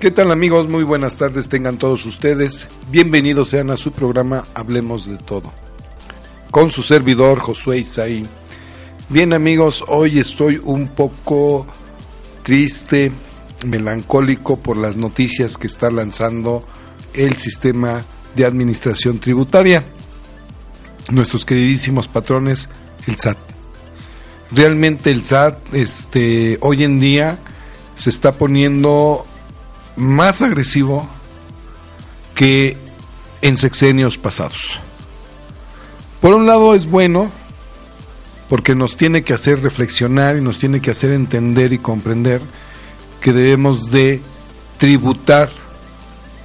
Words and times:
¿Qué 0.00 0.10
tal 0.10 0.32
amigos? 0.32 0.66
Muy 0.66 0.82
buenas 0.82 1.18
tardes 1.18 1.50
tengan 1.50 1.76
todos 1.76 2.06
ustedes. 2.06 2.68
Bienvenidos 2.90 3.50
sean 3.50 3.68
a 3.68 3.76
su 3.76 3.92
programa 3.92 4.46
Hablemos 4.54 5.04
de 5.06 5.18
Todo. 5.18 5.52
Con 6.50 6.70
su 6.70 6.82
servidor 6.82 7.38
Josué 7.40 7.80
Isaí. 7.80 8.26
Bien 9.10 9.34
amigos, 9.34 9.84
hoy 9.88 10.18
estoy 10.18 10.58
un 10.64 10.88
poco 10.88 11.66
triste, 12.42 13.12
melancólico 13.66 14.58
por 14.58 14.78
las 14.78 14.96
noticias 14.96 15.58
que 15.58 15.66
está 15.66 15.90
lanzando 15.90 16.66
el 17.12 17.36
sistema 17.36 18.02
de 18.34 18.46
administración 18.46 19.18
tributaria. 19.18 19.84
Nuestros 21.10 21.44
queridísimos 21.44 22.08
patrones, 22.08 22.70
el 23.06 23.18
SAT. 23.18 23.36
Realmente 24.50 25.10
el 25.10 25.22
SAT 25.22 25.74
este, 25.74 26.56
hoy 26.62 26.84
en 26.84 27.00
día 27.00 27.38
se 27.96 28.08
está 28.08 28.32
poniendo 28.32 29.26
más 30.00 30.42
agresivo 30.42 31.08
que 32.34 32.76
en 33.42 33.56
sexenios 33.56 34.18
pasados. 34.18 34.78
Por 36.20 36.34
un 36.34 36.46
lado 36.46 36.74
es 36.74 36.86
bueno 36.86 37.30
porque 38.48 38.74
nos 38.74 38.96
tiene 38.96 39.22
que 39.22 39.32
hacer 39.32 39.62
reflexionar 39.62 40.36
y 40.36 40.40
nos 40.40 40.58
tiene 40.58 40.80
que 40.80 40.90
hacer 40.90 41.12
entender 41.12 41.72
y 41.72 41.78
comprender 41.78 42.40
que 43.20 43.32
debemos 43.32 43.90
de 43.90 44.20
tributar, 44.78 45.50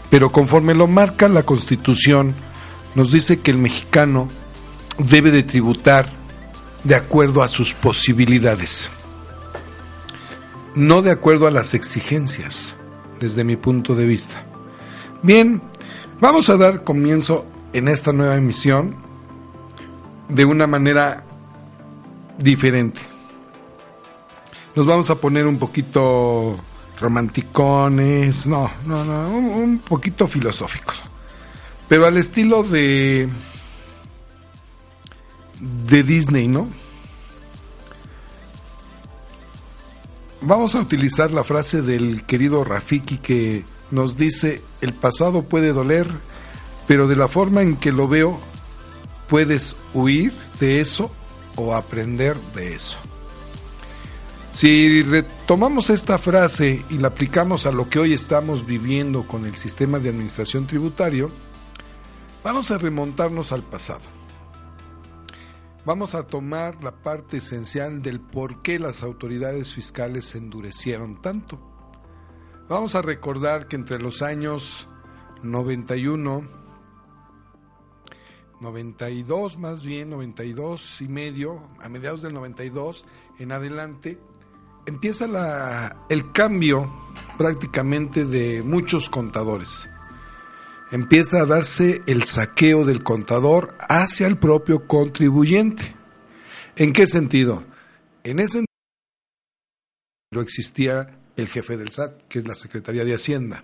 pero 0.09 0.29
conforme 0.29 0.75
lo 0.75 0.87
marca 0.87 1.27
la 1.29 1.43
Constitución, 1.43 2.35
nos 2.93 3.11
dice 3.11 3.39
que 3.39 3.51
el 3.51 3.57
mexicano 3.57 4.27
debe 4.97 5.31
de 5.31 5.43
tributar 5.43 6.11
de 6.83 6.95
acuerdo 6.95 7.41
a 7.41 7.47
sus 7.47 7.73
posibilidades, 7.73 8.91
no 10.75 11.01
de 11.01 11.11
acuerdo 11.11 11.47
a 11.47 11.51
las 11.51 11.73
exigencias, 11.73 12.75
desde 13.25 13.43
mi 13.43 13.55
punto 13.55 13.95
de 13.95 14.05
vista. 14.05 14.43
Bien, 15.23 15.59
vamos 16.19 16.51
a 16.51 16.57
dar 16.57 16.83
comienzo 16.83 17.47
en 17.73 17.87
esta 17.87 18.13
nueva 18.13 18.35
emisión 18.35 18.95
de 20.29 20.45
una 20.45 20.67
manera 20.67 21.23
diferente. 22.37 23.01
Nos 24.75 24.85
vamos 24.85 25.09
a 25.09 25.15
poner 25.15 25.47
un 25.47 25.57
poquito 25.57 26.55
romanticones, 26.99 28.45
no, 28.45 28.69
no, 28.85 29.03
no, 29.03 29.29
un, 29.29 29.45
un 29.45 29.79
poquito 29.79 30.27
filosóficos. 30.27 31.01
Pero 31.87 32.05
al 32.05 32.17
estilo 32.17 32.61
de 32.61 33.27
de 35.87 36.03
Disney, 36.03 36.47
¿no? 36.47 36.67
Vamos 40.41 40.75
a 40.75 40.79
utilizar 40.79 41.31
la 41.31 41.43
frase 41.43 41.81
del 41.81 42.23
querido 42.25 42.63
Rafiki 42.63 43.17
que 43.17 43.65
nos 43.91 44.17
dice, 44.17 44.61
el 44.81 44.93
pasado 44.93 45.43
puede 45.43 45.73
doler, 45.73 46.07
pero 46.87 47.07
de 47.07 47.15
la 47.15 47.27
forma 47.27 47.61
en 47.61 47.77
que 47.77 47.91
lo 47.91 48.07
veo, 48.07 48.39
puedes 49.27 49.75
huir 49.93 50.33
de 50.59 50.81
eso 50.81 51.11
o 51.55 51.73
aprender 51.73 52.37
de 52.53 52.75
eso. 52.75 52.97
Si 54.51 55.03
retomamos 55.03 55.89
esta 55.89 56.17
frase 56.17 56.85
y 56.89 56.97
la 56.97 57.09
aplicamos 57.09 57.65
a 57.65 57.71
lo 57.71 57.89
que 57.89 57.99
hoy 57.99 58.13
estamos 58.13 58.65
viviendo 58.65 59.23
con 59.23 59.45
el 59.45 59.55
sistema 59.57 59.99
de 59.99 60.09
administración 60.09 60.65
tributario, 60.65 61.29
vamos 62.43 62.71
a 62.71 62.77
remontarnos 62.77 63.51
al 63.51 63.63
pasado. 63.63 64.01
Vamos 65.85 66.15
a 66.15 66.25
tomar 66.25 66.83
la 66.83 67.03
parte 67.03 67.37
esencial 67.37 68.01
del 68.01 68.19
por 68.19 68.63
qué 68.63 68.79
las 68.79 69.03
autoridades 69.03 69.71
fiscales 69.71 70.25
se 70.25 70.39
endurecieron 70.39 71.21
tanto. 71.21 71.59
Vamos 72.67 72.95
a 72.95 73.03
recordar 73.03 73.67
que 73.67 73.75
entre 73.75 73.99
los 73.99 74.23
años 74.23 74.89
91, 75.43 76.47
92 78.61 79.59
más 79.59 79.83
bien, 79.83 80.09
92 80.09 81.01
y 81.01 81.07
medio, 81.07 81.61
a 81.79 81.87
mediados 81.87 82.23
del 82.23 82.33
92 82.33 83.05
en 83.37 83.51
adelante, 83.51 84.17
empieza 84.87 85.27
la, 85.27 86.07
el 86.09 86.31
cambio 86.31 86.91
prácticamente 87.37 88.25
de 88.25 88.63
muchos 88.63 89.07
contadores 89.07 89.87
empieza 90.91 91.41
a 91.41 91.45
darse 91.45 92.01
el 92.07 92.23
saqueo 92.25 92.85
del 92.85 93.03
contador 93.03 93.75
hacia 93.79 94.27
el 94.27 94.37
propio 94.37 94.87
contribuyente. 94.87 95.95
¿En 96.75 96.93
qué 96.93 97.07
sentido? 97.07 97.63
En 98.23 98.39
ese 98.39 98.63
sentido 100.31 100.41
existía 100.41 101.19
el 101.35 101.47
jefe 101.47 101.77
del 101.77 101.91
SAT, 101.91 102.23
que 102.27 102.39
es 102.39 102.47
la 102.47 102.55
Secretaría 102.55 103.05
de 103.05 103.15
Hacienda. 103.15 103.63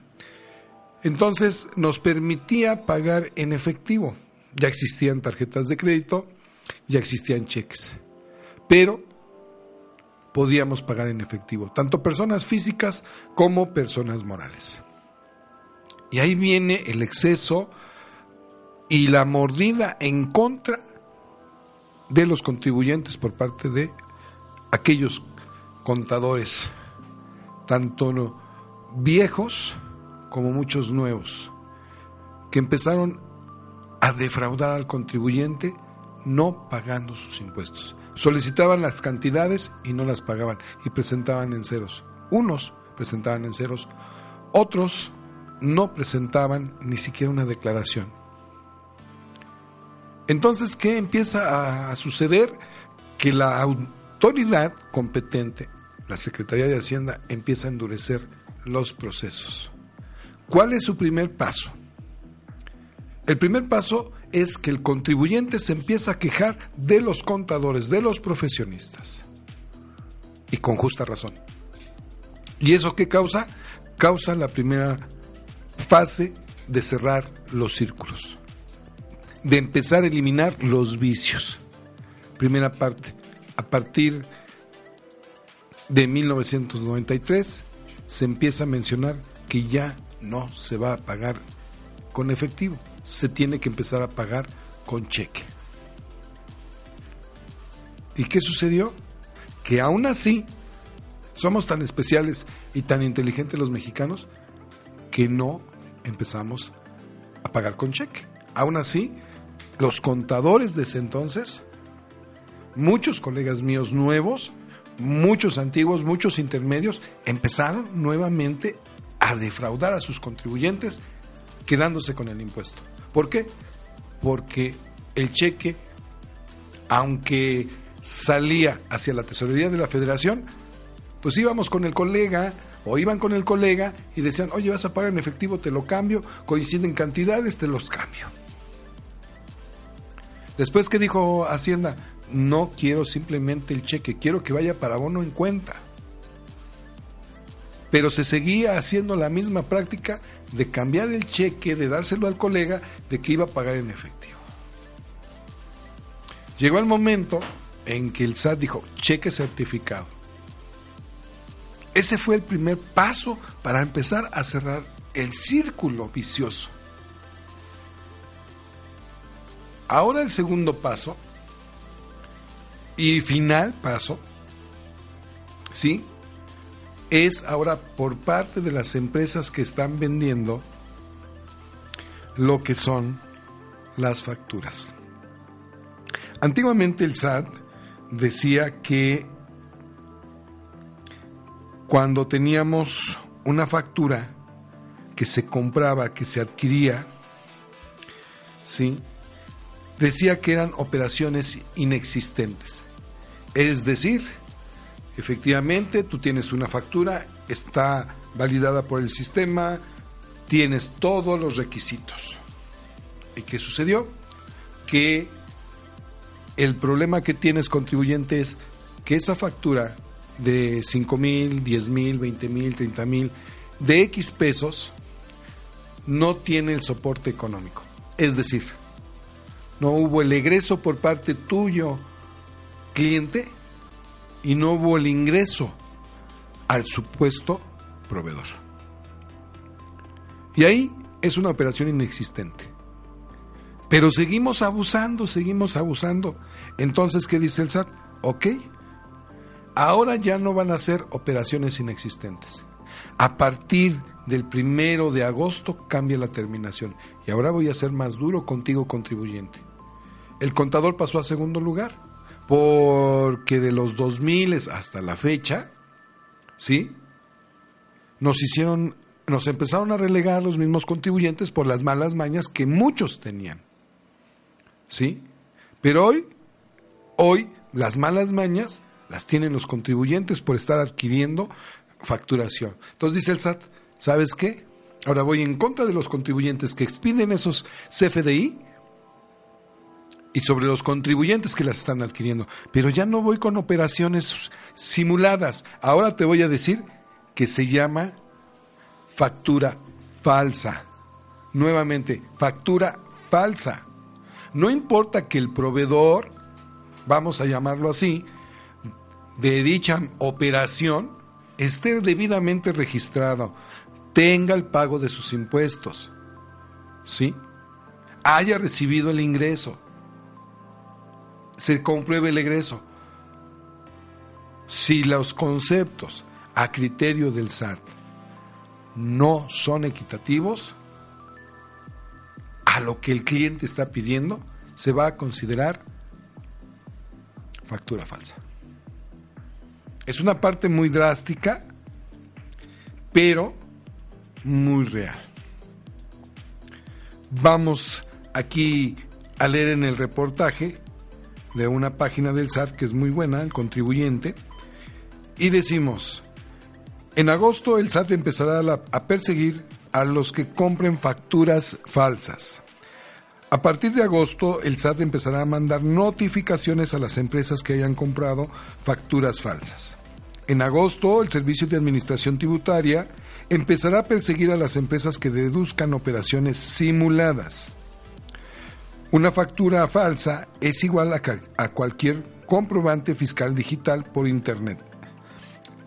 Entonces 1.03 1.67
nos 1.75 1.99
permitía 1.99 2.85
pagar 2.85 3.31
en 3.35 3.53
efectivo. 3.53 4.15
Ya 4.55 4.67
existían 4.67 5.21
tarjetas 5.21 5.67
de 5.67 5.77
crédito, 5.77 6.27
ya 6.87 6.99
existían 6.99 7.45
cheques. 7.45 7.93
Pero 8.67 9.03
podíamos 10.33 10.83
pagar 10.83 11.07
en 11.07 11.21
efectivo, 11.21 11.71
tanto 11.73 12.01
personas 12.03 12.45
físicas 12.45 13.03
como 13.35 13.73
personas 13.73 14.23
morales. 14.23 14.81
Y 16.11 16.19
ahí 16.19 16.35
viene 16.35 16.83
el 16.87 17.01
exceso 17.01 17.69
y 18.89 19.07
la 19.07 19.23
mordida 19.23 19.95
en 19.99 20.31
contra 20.31 20.79
de 22.09 22.25
los 22.25 22.43
contribuyentes 22.43 23.15
por 23.17 23.33
parte 23.33 23.69
de 23.69 23.89
aquellos 24.71 25.23
contadores, 25.83 26.69
tanto 27.65 28.37
viejos 28.97 29.79
como 30.29 30.51
muchos 30.51 30.91
nuevos, 30.91 31.51
que 32.51 32.59
empezaron 32.59 33.21
a 34.01 34.11
defraudar 34.11 34.71
al 34.71 34.87
contribuyente 34.87 35.73
no 36.25 36.67
pagando 36.69 37.15
sus 37.15 37.39
impuestos. 37.39 37.95
Solicitaban 38.13 38.81
las 38.81 39.01
cantidades 39.01 39.71
y 39.85 39.93
no 39.93 40.03
las 40.03 40.21
pagaban 40.21 40.57
y 40.85 40.89
presentaban 40.89 41.53
en 41.53 41.63
ceros. 41.63 42.03
Unos 42.29 42.73
presentaban 42.97 43.45
en 43.45 43.53
ceros, 43.53 43.87
otros 44.51 45.13
no 45.61 45.93
presentaban 45.93 46.73
ni 46.81 46.97
siquiera 46.97 47.31
una 47.31 47.45
declaración. 47.45 48.11
Entonces, 50.27 50.75
¿qué 50.75 50.97
empieza 50.97 51.91
a 51.91 51.95
suceder? 51.95 52.53
Que 53.17 53.31
la 53.33 53.61
autoridad 53.61 54.73
competente, 54.91 55.69
la 56.07 56.17
Secretaría 56.17 56.67
de 56.67 56.77
Hacienda, 56.77 57.21
empieza 57.29 57.67
a 57.67 57.71
endurecer 57.71 58.27
los 58.65 58.93
procesos. 58.93 59.71
¿Cuál 60.49 60.73
es 60.73 60.83
su 60.83 60.97
primer 60.97 61.35
paso? 61.35 61.71
El 63.27 63.37
primer 63.37 63.67
paso 63.67 64.11
es 64.31 64.57
que 64.57 64.71
el 64.71 64.81
contribuyente 64.81 65.59
se 65.59 65.73
empieza 65.73 66.11
a 66.11 66.19
quejar 66.19 66.71
de 66.75 67.01
los 67.01 67.23
contadores, 67.23 67.89
de 67.89 68.01
los 68.01 68.19
profesionistas. 68.19 69.25
Y 70.49 70.57
con 70.57 70.75
justa 70.75 71.05
razón. 71.05 71.33
¿Y 72.59 72.73
eso 72.73 72.95
qué 72.95 73.07
causa? 73.07 73.47
Causa 73.97 74.35
la 74.35 74.47
primera 74.47 74.97
fase 75.81 76.33
de 76.67 76.81
cerrar 76.81 77.25
los 77.51 77.75
círculos, 77.75 78.37
de 79.43 79.57
empezar 79.57 80.03
a 80.03 80.07
eliminar 80.07 80.63
los 80.63 80.99
vicios. 80.99 81.57
Primera 82.37 82.71
parte, 82.71 83.13
a 83.57 83.63
partir 83.63 84.25
de 85.89 86.07
1993 86.07 87.63
se 88.05 88.25
empieza 88.25 88.63
a 88.63 88.67
mencionar 88.67 89.17
que 89.49 89.63
ya 89.63 89.97
no 90.21 90.47
se 90.53 90.77
va 90.77 90.93
a 90.93 90.97
pagar 90.97 91.35
con 92.13 92.31
efectivo, 92.31 92.77
se 93.03 93.29
tiene 93.29 93.59
que 93.59 93.69
empezar 93.69 94.01
a 94.01 94.09
pagar 94.09 94.47
con 94.85 95.07
cheque. 95.07 95.41
¿Y 98.15 98.25
qué 98.25 98.41
sucedió? 98.41 98.93
Que 99.63 99.81
aún 99.81 100.05
así 100.05 100.45
somos 101.35 101.65
tan 101.65 101.81
especiales 101.81 102.45
y 102.73 102.83
tan 102.83 103.01
inteligentes 103.01 103.59
los 103.59 103.69
mexicanos 103.69 104.27
que 105.09 105.27
no 105.27 105.61
empezamos 106.03 106.73
a 107.43 107.51
pagar 107.51 107.75
con 107.75 107.91
cheque. 107.91 108.25
Aún 108.53 108.77
así, 108.77 109.13
los 109.79 110.01
contadores 110.01 110.75
de 110.75 110.83
ese 110.83 110.99
entonces, 110.99 111.63
muchos 112.75 113.19
colegas 113.19 113.61
míos 113.61 113.91
nuevos, 113.91 114.51
muchos 114.97 115.57
antiguos, 115.57 116.03
muchos 116.03 116.39
intermedios, 116.39 117.01
empezaron 117.25 118.01
nuevamente 118.01 118.77
a 119.19 119.35
defraudar 119.35 119.93
a 119.93 120.01
sus 120.01 120.19
contribuyentes 120.19 121.01
quedándose 121.65 122.15
con 122.15 122.27
el 122.27 122.41
impuesto. 122.41 122.81
¿Por 123.13 123.29
qué? 123.29 123.45
Porque 124.21 124.75
el 125.15 125.31
cheque, 125.31 125.75
aunque 126.89 127.69
salía 128.01 128.79
hacia 128.89 129.13
la 129.13 129.23
tesorería 129.23 129.69
de 129.69 129.77
la 129.77 129.87
federación, 129.87 130.43
pues 131.21 131.37
íbamos 131.37 131.69
con 131.69 131.85
el 131.85 131.93
colega, 131.93 132.53
o 132.85 132.97
iban 132.97 133.19
con 133.19 133.33
el 133.33 133.43
colega 133.45 133.93
y 134.15 134.21
decían, 134.21 134.49
oye, 134.53 134.69
vas 134.69 134.85
a 134.85 134.93
pagar 134.93 135.11
en 135.11 135.19
efectivo, 135.19 135.59
te 135.59 135.71
lo 135.71 135.85
cambio, 135.85 136.23
coinciden 136.45 136.93
cantidades, 136.93 137.57
te 137.57 137.67
los 137.67 137.89
cambio. 137.89 138.27
Después 140.57 140.89
que 140.89 140.99
dijo 140.99 141.45
Hacienda, 141.45 141.95
no 142.31 142.71
quiero 142.77 143.05
simplemente 143.05 143.73
el 143.73 143.83
cheque, 143.83 144.17
quiero 144.17 144.43
que 144.43 144.53
vaya 144.53 144.73
para 144.73 144.97
bono 144.97 145.21
en 145.23 145.31
cuenta. 145.31 145.75
pero 147.91 148.09
se 148.09 148.23
seguía 148.23 148.77
haciendo 148.77 149.15
la 149.17 149.29
misma 149.29 149.63
práctica 149.63 150.21
de 150.53 150.71
cambiar 150.71 151.09
el 151.09 151.27
cheque, 151.27 151.75
de 151.75 151.89
dárselo 151.89 152.27
al 152.27 152.37
colega, 152.37 152.81
de 153.09 153.19
que 153.19 153.33
iba 153.33 153.43
a 153.43 153.47
pagar 153.47 153.75
en 153.75 153.91
efectivo. 153.91 154.39
Llegó 156.57 156.79
el 156.79 156.85
momento 156.85 157.41
en 157.85 158.11
que 158.11 158.23
el 158.23 158.37
SAT 158.37 158.59
dijo, 158.59 158.83
cheque 158.95 159.29
certificado. 159.29 160.05
Ese 161.93 162.17
fue 162.17 162.35
el 162.35 162.41
primer 162.41 162.77
paso 162.77 163.37
para 163.61 163.81
empezar 163.81 164.29
a 164.31 164.43
cerrar 164.43 164.83
el 165.13 165.33
círculo 165.33 166.09
vicioso. 166.09 166.69
Ahora 169.87 170.21
el 170.21 170.29
segundo 170.29 170.77
paso 170.77 171.17
y 172.95 173.19
final 173.19 173.73
paso, 173.73 174.17
¿sí? 175.73 176.05
Es 177.09 177.43
ahora 177.43 177.75
por 177.77 178.15
parte 178.17 178.61
de 178.61 178.71
las 178.71 178.95
empresas 178.95 179.51
que 179.51 179.61
están 179.61 179.99
vendiendo 179.99 180.61
lo 182.37 182.63
que 182.63 182.73
son 182.73 183.19
las 183.97 184.23
facturas. 184.23 184.93
Antiguamente 186.39 187.03
el 187.03 187.15
SAT 187.15 187.47
decía 188.11 188.81
que 188.81 189.27
cuando 191.91 192.25
teníamos 192.25 193.17
una 193.43 193.67
factura 193.67 194.33
que 195.13 195.25
se 195.25 195.47
compraba, 195.47 196.13
que 196.13 196.23
se 196.23 196.39
adquiría, 196.39 197.05
¿sí? 198.65 198.97
decía 199.99 200.39
que 200.39 200.53
eran 200.53 200.71
operaciones 200.77 201.59
inexistentes. 201.75 202.81
Es 203.55 203.83
decir, 203.83 204.25
efectivamente 205.17 206.03
tú 206.03 206.17
tienes 206.17 206.53
una 206.53 206.69
factura, 206.69 207.27
está 207.49 208.15
validada 208.35 208.83
por 208.83 209.01
el 209.01 209.09
sistema, 209.09 209.77
tienes 210.47 210.91
todos 210.97 211.37
los 211.37 211.57
requisitos. 211.57 212.37
¿Y 213.35 213.41
qué 213.41 213.59
sucedió? 213.59 214.07
Que 214.87 215.27
el 216.55 216.73
problema 216.75 217.19
que 217.19 217.33
tienes 217.33 217.67
contribuyente 217.67 218.39
es 218.39 218.55
que 219.03 219.17
esa 219.17 219.35
factura 219.35 219.97
de 220.43 220.83
5 220.85 221.17
mil, 221.17 221.63
10 221.63 221.89
mil, 221.89 222.19
20 222.19 222.47
mil, 222.49 222.75
30 222.75 223.05
mil, 223.05 223.31
de 223.79 224.01
X 224.03 224.31
pesos, 224.31 224.91
no 226.05 226.35
tiene 226.35 226.73
el 226.73 226.81
soporte 226.81 227.29
económico. 227.29 227.83
Es 228.17 228.35
decir, 228.35 228.65
no 229.79 229.91
hubo 229.91 230.21
el 230.21 230.31
egreso 230.31 230.79
por 230.79 230.97
parte 230.97 231.33
tuyo, 231.33 231.97
cliente, 232.93 233.47
y 234.43 234.55
no 234.55 234.73
hubo 234.73 234.97
el 234.97 235.07
ingreso 235.07 235.73
al 236.67 236.85
supuesto 236.85 237.61
proveedor. 238.09 238.45
Y 240.55 240.65
ahí 240.65 240.91
es 241.21 241.37
una 241.37 241.49
operación 241.49 241.89
inexistente. 241.89 242.65
Pero 243.89 244.11
seguimos 244.11 244.61
abusando, 244.61 245.27
seguimos 245.27 245.75
abusando. 245.75 246.37
Entonces, 246.77 247.27
¿qué 247.27 247.39
dice 247.39 247.61
el 247.61 247.69
SAT? 247.69 247.87
Ok, 248.21 248.47
ahora 249.75 250.15
ya 250.15 250.37
no 250.37 250.53
van 250.53 250.71
a 250.71 250.77
ser 250.77 251.05
operaciones 251.11 251.79
inexistentes. 251.79 252.63
A 253.17 253.37
partir 253.37 254.01
del 254.25 254.45
primero 254.45 255.11
de 255.11 255.23
agosto 255.23 255.87
cambia 255.87 256.17
la 256.17 256.27
terminación. 256.27 256.95
Y 257.25 257.31
ahora 257.31 257.51
voy 257.51 257.69
a 257.69 257.73
ser 257.73 257.91
más 257.91 258.17
duro 258.17 258.45
contigo, 258.45 258.87
contribuyente 258.87 259.71
el 260.41 260.55
contador 260.55 260.97
pasó 260.97 261.19
a 261.19 261.23
segundo 261.23 261.59
lugar, 261.59 261.91
porque 262.47 263.59
de 263.59 263.71
los 263.71 263.95
2000 263.95 264.53
hasta 264.71 264.99
la 264.99 265.15
fecha, 265.15 265.71
¿sí? 266.57 266.91
Nos 268.19 268.41
hicieron, 268.41 268.95
nos 269.27 269.45
empezaron 269.45 269.91
a 269.91 269.97
relegar 269.97 270.41
los 270.41 270.57
mismos 270.57 270.87
contribuyentes 270.87 271.51
por 271.51 271.67
las 271.67 271.83
malas 271.83 272.15
mañas 272.15 272.47
que 272.47 272.65
muchos 272.65 273.19
tenían, 273.19 273.61
¿sí? 274.87 275.21
Pero 275.79 276.07
hoy, 276.07 276.27
hoy 277.17 277.51
las 277.71 277.97
malas 277.97 278.31
mañas 278.31 278.81
las 279.11 279.27
tienen 279.27 279.51
los 279.51 279.67
contribuyentes 279.67 280.39
por 280.39 280.55
estar 280.55 280.79
adquiriendo 280.79 281.49
facturación. 281.99 282.77
Entonces 282.93 283.17
dice 283.17 283.31
el 283.33 283.41
SAT, 283.41 283.61
¿sabes 283.99 284.33
qué? 284.33 284.65
Ahora 285.05 285.21
voy 285.21 285.41
en 285.41 285.57
contra 285.57 285.85
de 285.85 285.93
los 285.93 286.07
contribuyentes 286.07 286.73
que 286.73 286.85
expiden 286.85 287.31
esos 287.31 287.65
CFDI 287.89 288.57
y 290.33 290.39
sobre 290.39 290.65
los 290.65 290.81
contribuyentes 290.81 291.55
que 291.55 291.65
las 291.65 291.79
están 291.79 292.01
adquiriendo. 292.01 292.47
Pero 292.71 292.89
ya 292.89 293.05
no 293.05 293.21
voy 293.21 293.37
con 293.37 293.57
operaciones 293.57 294.49
simuladas. 294.75 295.65
Ahora 295.81 296.15
te 296.15 296.23
voy 296.23 296.41
a 296.41 296.47
decir 296.47 296.83
que 297.35 297.47
se 297.47 297.67
llama 297.67 298.13
factura 299.09 299.75
falsa. 300.21 300.85
Nuevamente, 301.51 302.21
factura 302.37 302.97
falsa. 303.29 303.85
No 304.53 304.69
importa 304.69 305.23
que 305.23 305.37
el 305.37 305.51
proveedor, 305.51 306.31
vamos 307.07 307.41
a 307.41 307.45
llamarlo 307.45 307.89
así, 307.89 308.23
de 309.41 309.63
dicha 309.63 309.99
operación 310.19 311.17
esté 311.57 311.99
debidamente 311.99 312.71
registrado, 312.71 313.53
tenga 314.13 314.53
el 314.53 314.65
pago 314.65 314.99
de 314.99 315.09
sus 315.09 315.33
impuestos, 315.33 316.11
¿sí? 317.03 317.33
Haya 318.23 318.59
recibido 318.59 319.09
el 319.09 319.19
ingreso, 319.19 319.79
se 321.57 321.81
compruebe 321.81 322.29
el 322.29 322.37
egreso. 322.37 322.83
Si 324.67 325.03
los 325.03 325.33
conceptos 325.33 326.23
a 326.53 326.71
criterio 326.71 327.31
del 327.31 327.49
SAT 327.49 327.79
no 328.95 329.47
son 329.49 329.85
equitativos, 329.85 330.75
a 332.65 332.79
lo 332.79 333.01
que 333.01 333.11
el 333.11 333.23
cliente 333.23 333.65
está 333.65 333.91
pidiendo, 333.91 334.39
se 334.75 334.91
va 334.91 335.07
a 335.07 335.17
considerar 335.17 335.83
factura 337.65 338.05
falsa. 338.05 338.35
Es 340.05 340.19
una 340.19 340.41
parte 340.41 340.67
muy 340.69 340.89
drástica, 340.89 341.65
pero 343.11 343.53
muy 344.43 344.85
real. 344.85 345.19
Vamos 347.29 348.07
aquí 348.33 348.97
a 349.39 349.47
leer 349.47 349.69
en 349.69 349.83
el 349.83 349.97
reportaje 349.97 350.77
de 351.53 351.67
una 351.67 351.97
página 351.97 352.33
del 352.33 352.49
SAT 352.49 352.75
que 352.75 352.85
es 352.85 352.93
muy 352.93 353.09
buena, 353.09 353.41
el 353.41 353.53
contribuyente, 353.53 354.35
y 355.37 355.49
decimos, 355.49 356.23
en 357.15 357.29
agosto 357.29 357.77
el 357.77 357.89
SAT 357.89 358.11
empezará 358.11 358.61
a 358.91 359.07
perseguir 359.07 359.65
a 359.91 360.03
los 360.03 360.31
que 360.31 360.49
compren 360.49 360.97
facturas 360.97 361.77
falsas. 361.85 362.60
A 363.53 363.61
partir 363.61 363.91
de 363.91 364.01
agosto, 364.01 364.61
el 364.61 364.77
SAT 364.77 365.01
empezará 365.01 365.41
a 365.41 365.45
mandar 365.45 365.83
notificaciones 365.83 366.93
a 366.93 366.99
las 366.99 367.17
empresas 367.17 367.61
que 367.61 367.73
hayan 367.73 367.95
comprado 367.95 368.49
facturas 368.85 369.41
falsas. 369.41 369.93
En 370.47 370.61
agosto, 370.61 371.21
el 371.21 371.27
Servicio 371.27 371.67
de 371.67 371.75
Administración 371.75 372.37
Tributaria 372.37 373.09
empezará 373.49 373.99
a 373.99 374.03
perseguir 374.03 374.51
a 374.51 374.55
las 374.55 374.77
empresas 374.77 375.17
que 375.17 375.29
deduzcan 375.29 375.93
operaciones 375.93 376.59
simuladas. 376.59 377.73
Una 379.11 379.31
factura 379.31 379.85
falsa 379.89 380.47
es 380.61 380.81
igual 380.85 381.11
a, 381.11 381.67
cualquier 381.73 382.23
comprobante 382.45 383.15
fiscal 383.15 383.53
digital 383.53 384.05
por 384.05 384.29
Internet. 384.29 384.79